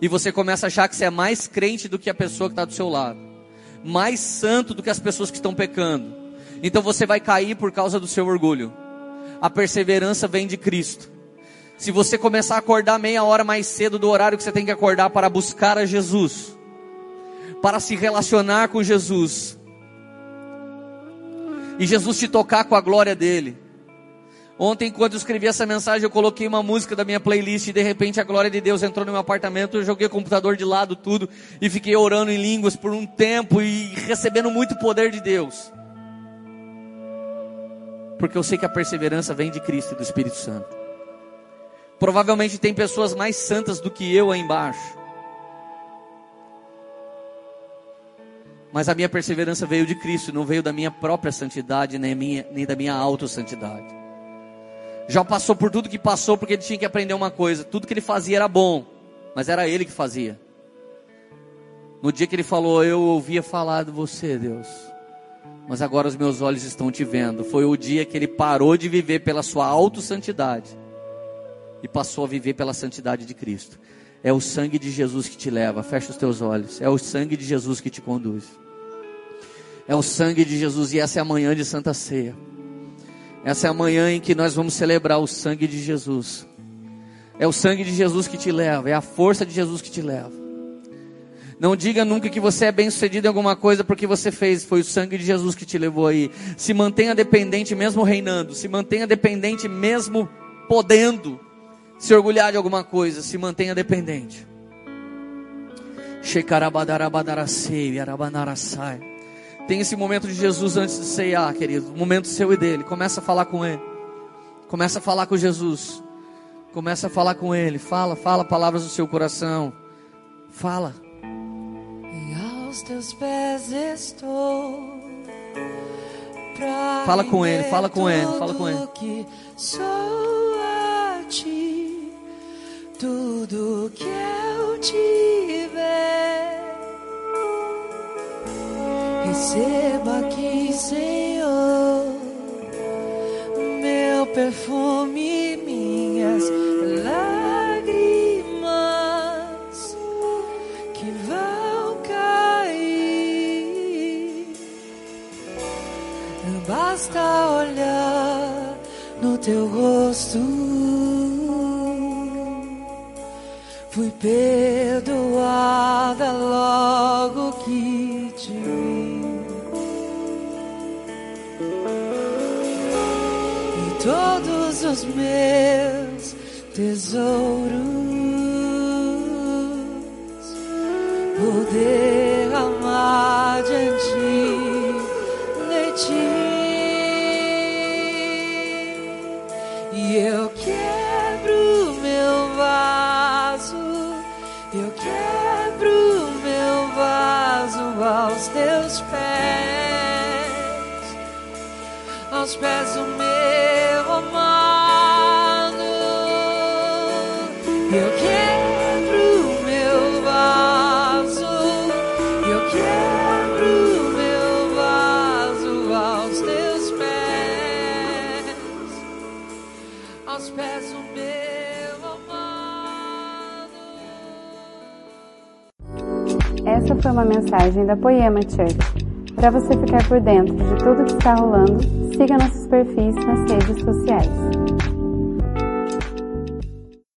[0.00, 2.54] E você começa a achar que você é mais crente do que a pessoa que
[2.54, 3.20] está do seu lado,
[3.84, 6.12] mais santo do que as pessoas que estão pecando.
[6.62, 8.81] Então você vai cair por causa do seu orgulho.
[9.42, 11.10] A perseverança vem de Cristo.
[11.76, 14.70] Se você começar a acordar meia hora mais cedo do horário que você tem que
[14.70, 16.56] acordar para buscar a Jesus,
[17.60, 19.58] para se relacionar com Jesus,
[21.76, 23.58] e Jesus te tocar com a glória dele.
[24.56, 27.82] Ontem, enquanto eu escrevi essa mensagem, eu coloquei uma música da minha playlist e de
[27.82, 29.76] repente a glória de Deus entrou no meu apartamento.
[29.76, 31.28] Eu joguei o computador de lado, tudo,
[31.60, 35.72] e fiquei orando em línguas por um tempo e recebendo muito poder de Deus.
[38.18, 40.76] Porque eu sei que a perseverança vem de Cristo e do Espírito Santo.
[41.98, 44.98] Provavelmente tem pessoas mais santas do que eu aí embaixo.
[48.72, 52.46] Mas a minha perseverança veio de Cristo, não veio da minha própria santidade, nem, minha,
[52.50, 53.86] nem da minha autossantidade.
[55.06, 57.92] Já passou por tudo que passou, porque ele tinha que aprender uma coisa: tudo que
[57.92, 58.84] ele fazia era bom,
[59.34, 60.40] mas era ele que fazia.
[62.02, 64.66] No dia que ele falou, eu ouvia falar de você, Deus,
[65.68, 67.44] mas agora os meus olhos estão te vendo.
[67.44, 70.76] Foi o dia que ele parou de viver pela sua autossantidade
[71.82, 73.78] e passou a viver pela santidade de Cristo.
[74.22, 76.80] É o sangue de Jesus que te leva, fecha os teus olhos.
[76.80, 78.44] É o sangue de Jesus que te conduz.
[79.86, 82.36] É o sangue de Jesus e essa é a manhã de Santa Ceia.
[83.44, 86.46] Essa é a manhã em que nós vamos celebrar o sangue de Jesus.
[87.38, 90.00] É o sangue de Jesus que te leva, é a força de Jesus que te
[90.00, 90.41] leva.
[91.62, 94.80] Não diga nunca que você é bem sucedido em alguma coisa porque você fez, foi
[94.80, 96.28] o sangue de Jesus que te levou aí.
[96.56, 100.28] Se mantenha dependente mesmo reinando, se mantenha dependente mesmo
[100.68, 101.38] podendo
[102.00, 104.44] se orgulhar de alguma coisa, se mantenha dependente.
[109.68, 111.92] Tem esse momento de Jesus antes de ceiar, querido.
[111.96, 112.82] momento seu e dele.
[112.82, 113.80] Começa a falar com ele.
[114.66, 116.02] Começa a falar com Jesus.
[116.72, 117.78] Começa a falar com ele.
[117.78, 119.72] Fala, fala palavras do seu coração.
[120.50, 121.11] Fala.
[122.72, 124.98] Aos teus pés estou.
[127.04, 128.86] Fala com ele, fala com ele, fala com ele.
[128.94, 129.26] Que
[129.58, 132.10] sou a ti,
[132.98, 135.68] tudo que eu tiver.
[139.26, 142.06] Receba aqui, Senhor,
[143.82, 146.61] meu perfume, minhas
[156.92, 157.24] Basta
[157.62, 158.76] olhar
[159.22, 160.38] no teu rosto.
[163.88, 165.52] Fui perdoada
[166.32, 169.22] logo que te vi.
[173.78, 176.36] E todos os meus
[176.74, 177.72] tesouros
[181.38, 184.01] vou derramar diante
[202.42, 205.76] aos pés do meu amado.
[207.94, 211.46] Eu quebro meu vaso,
[212.44, 218.56] eu quebro meu vaso aos teus pés,
[220.26, 223.78] aos pés do meu amado.
[226.66, 229.00] Essa foi uma mensagem da Poema Church.
[229.36, 233.84] Para você ficar por dentro de tudo que está rolando, siga nossos perfis nas redes
[233.84, 234.61] sociais.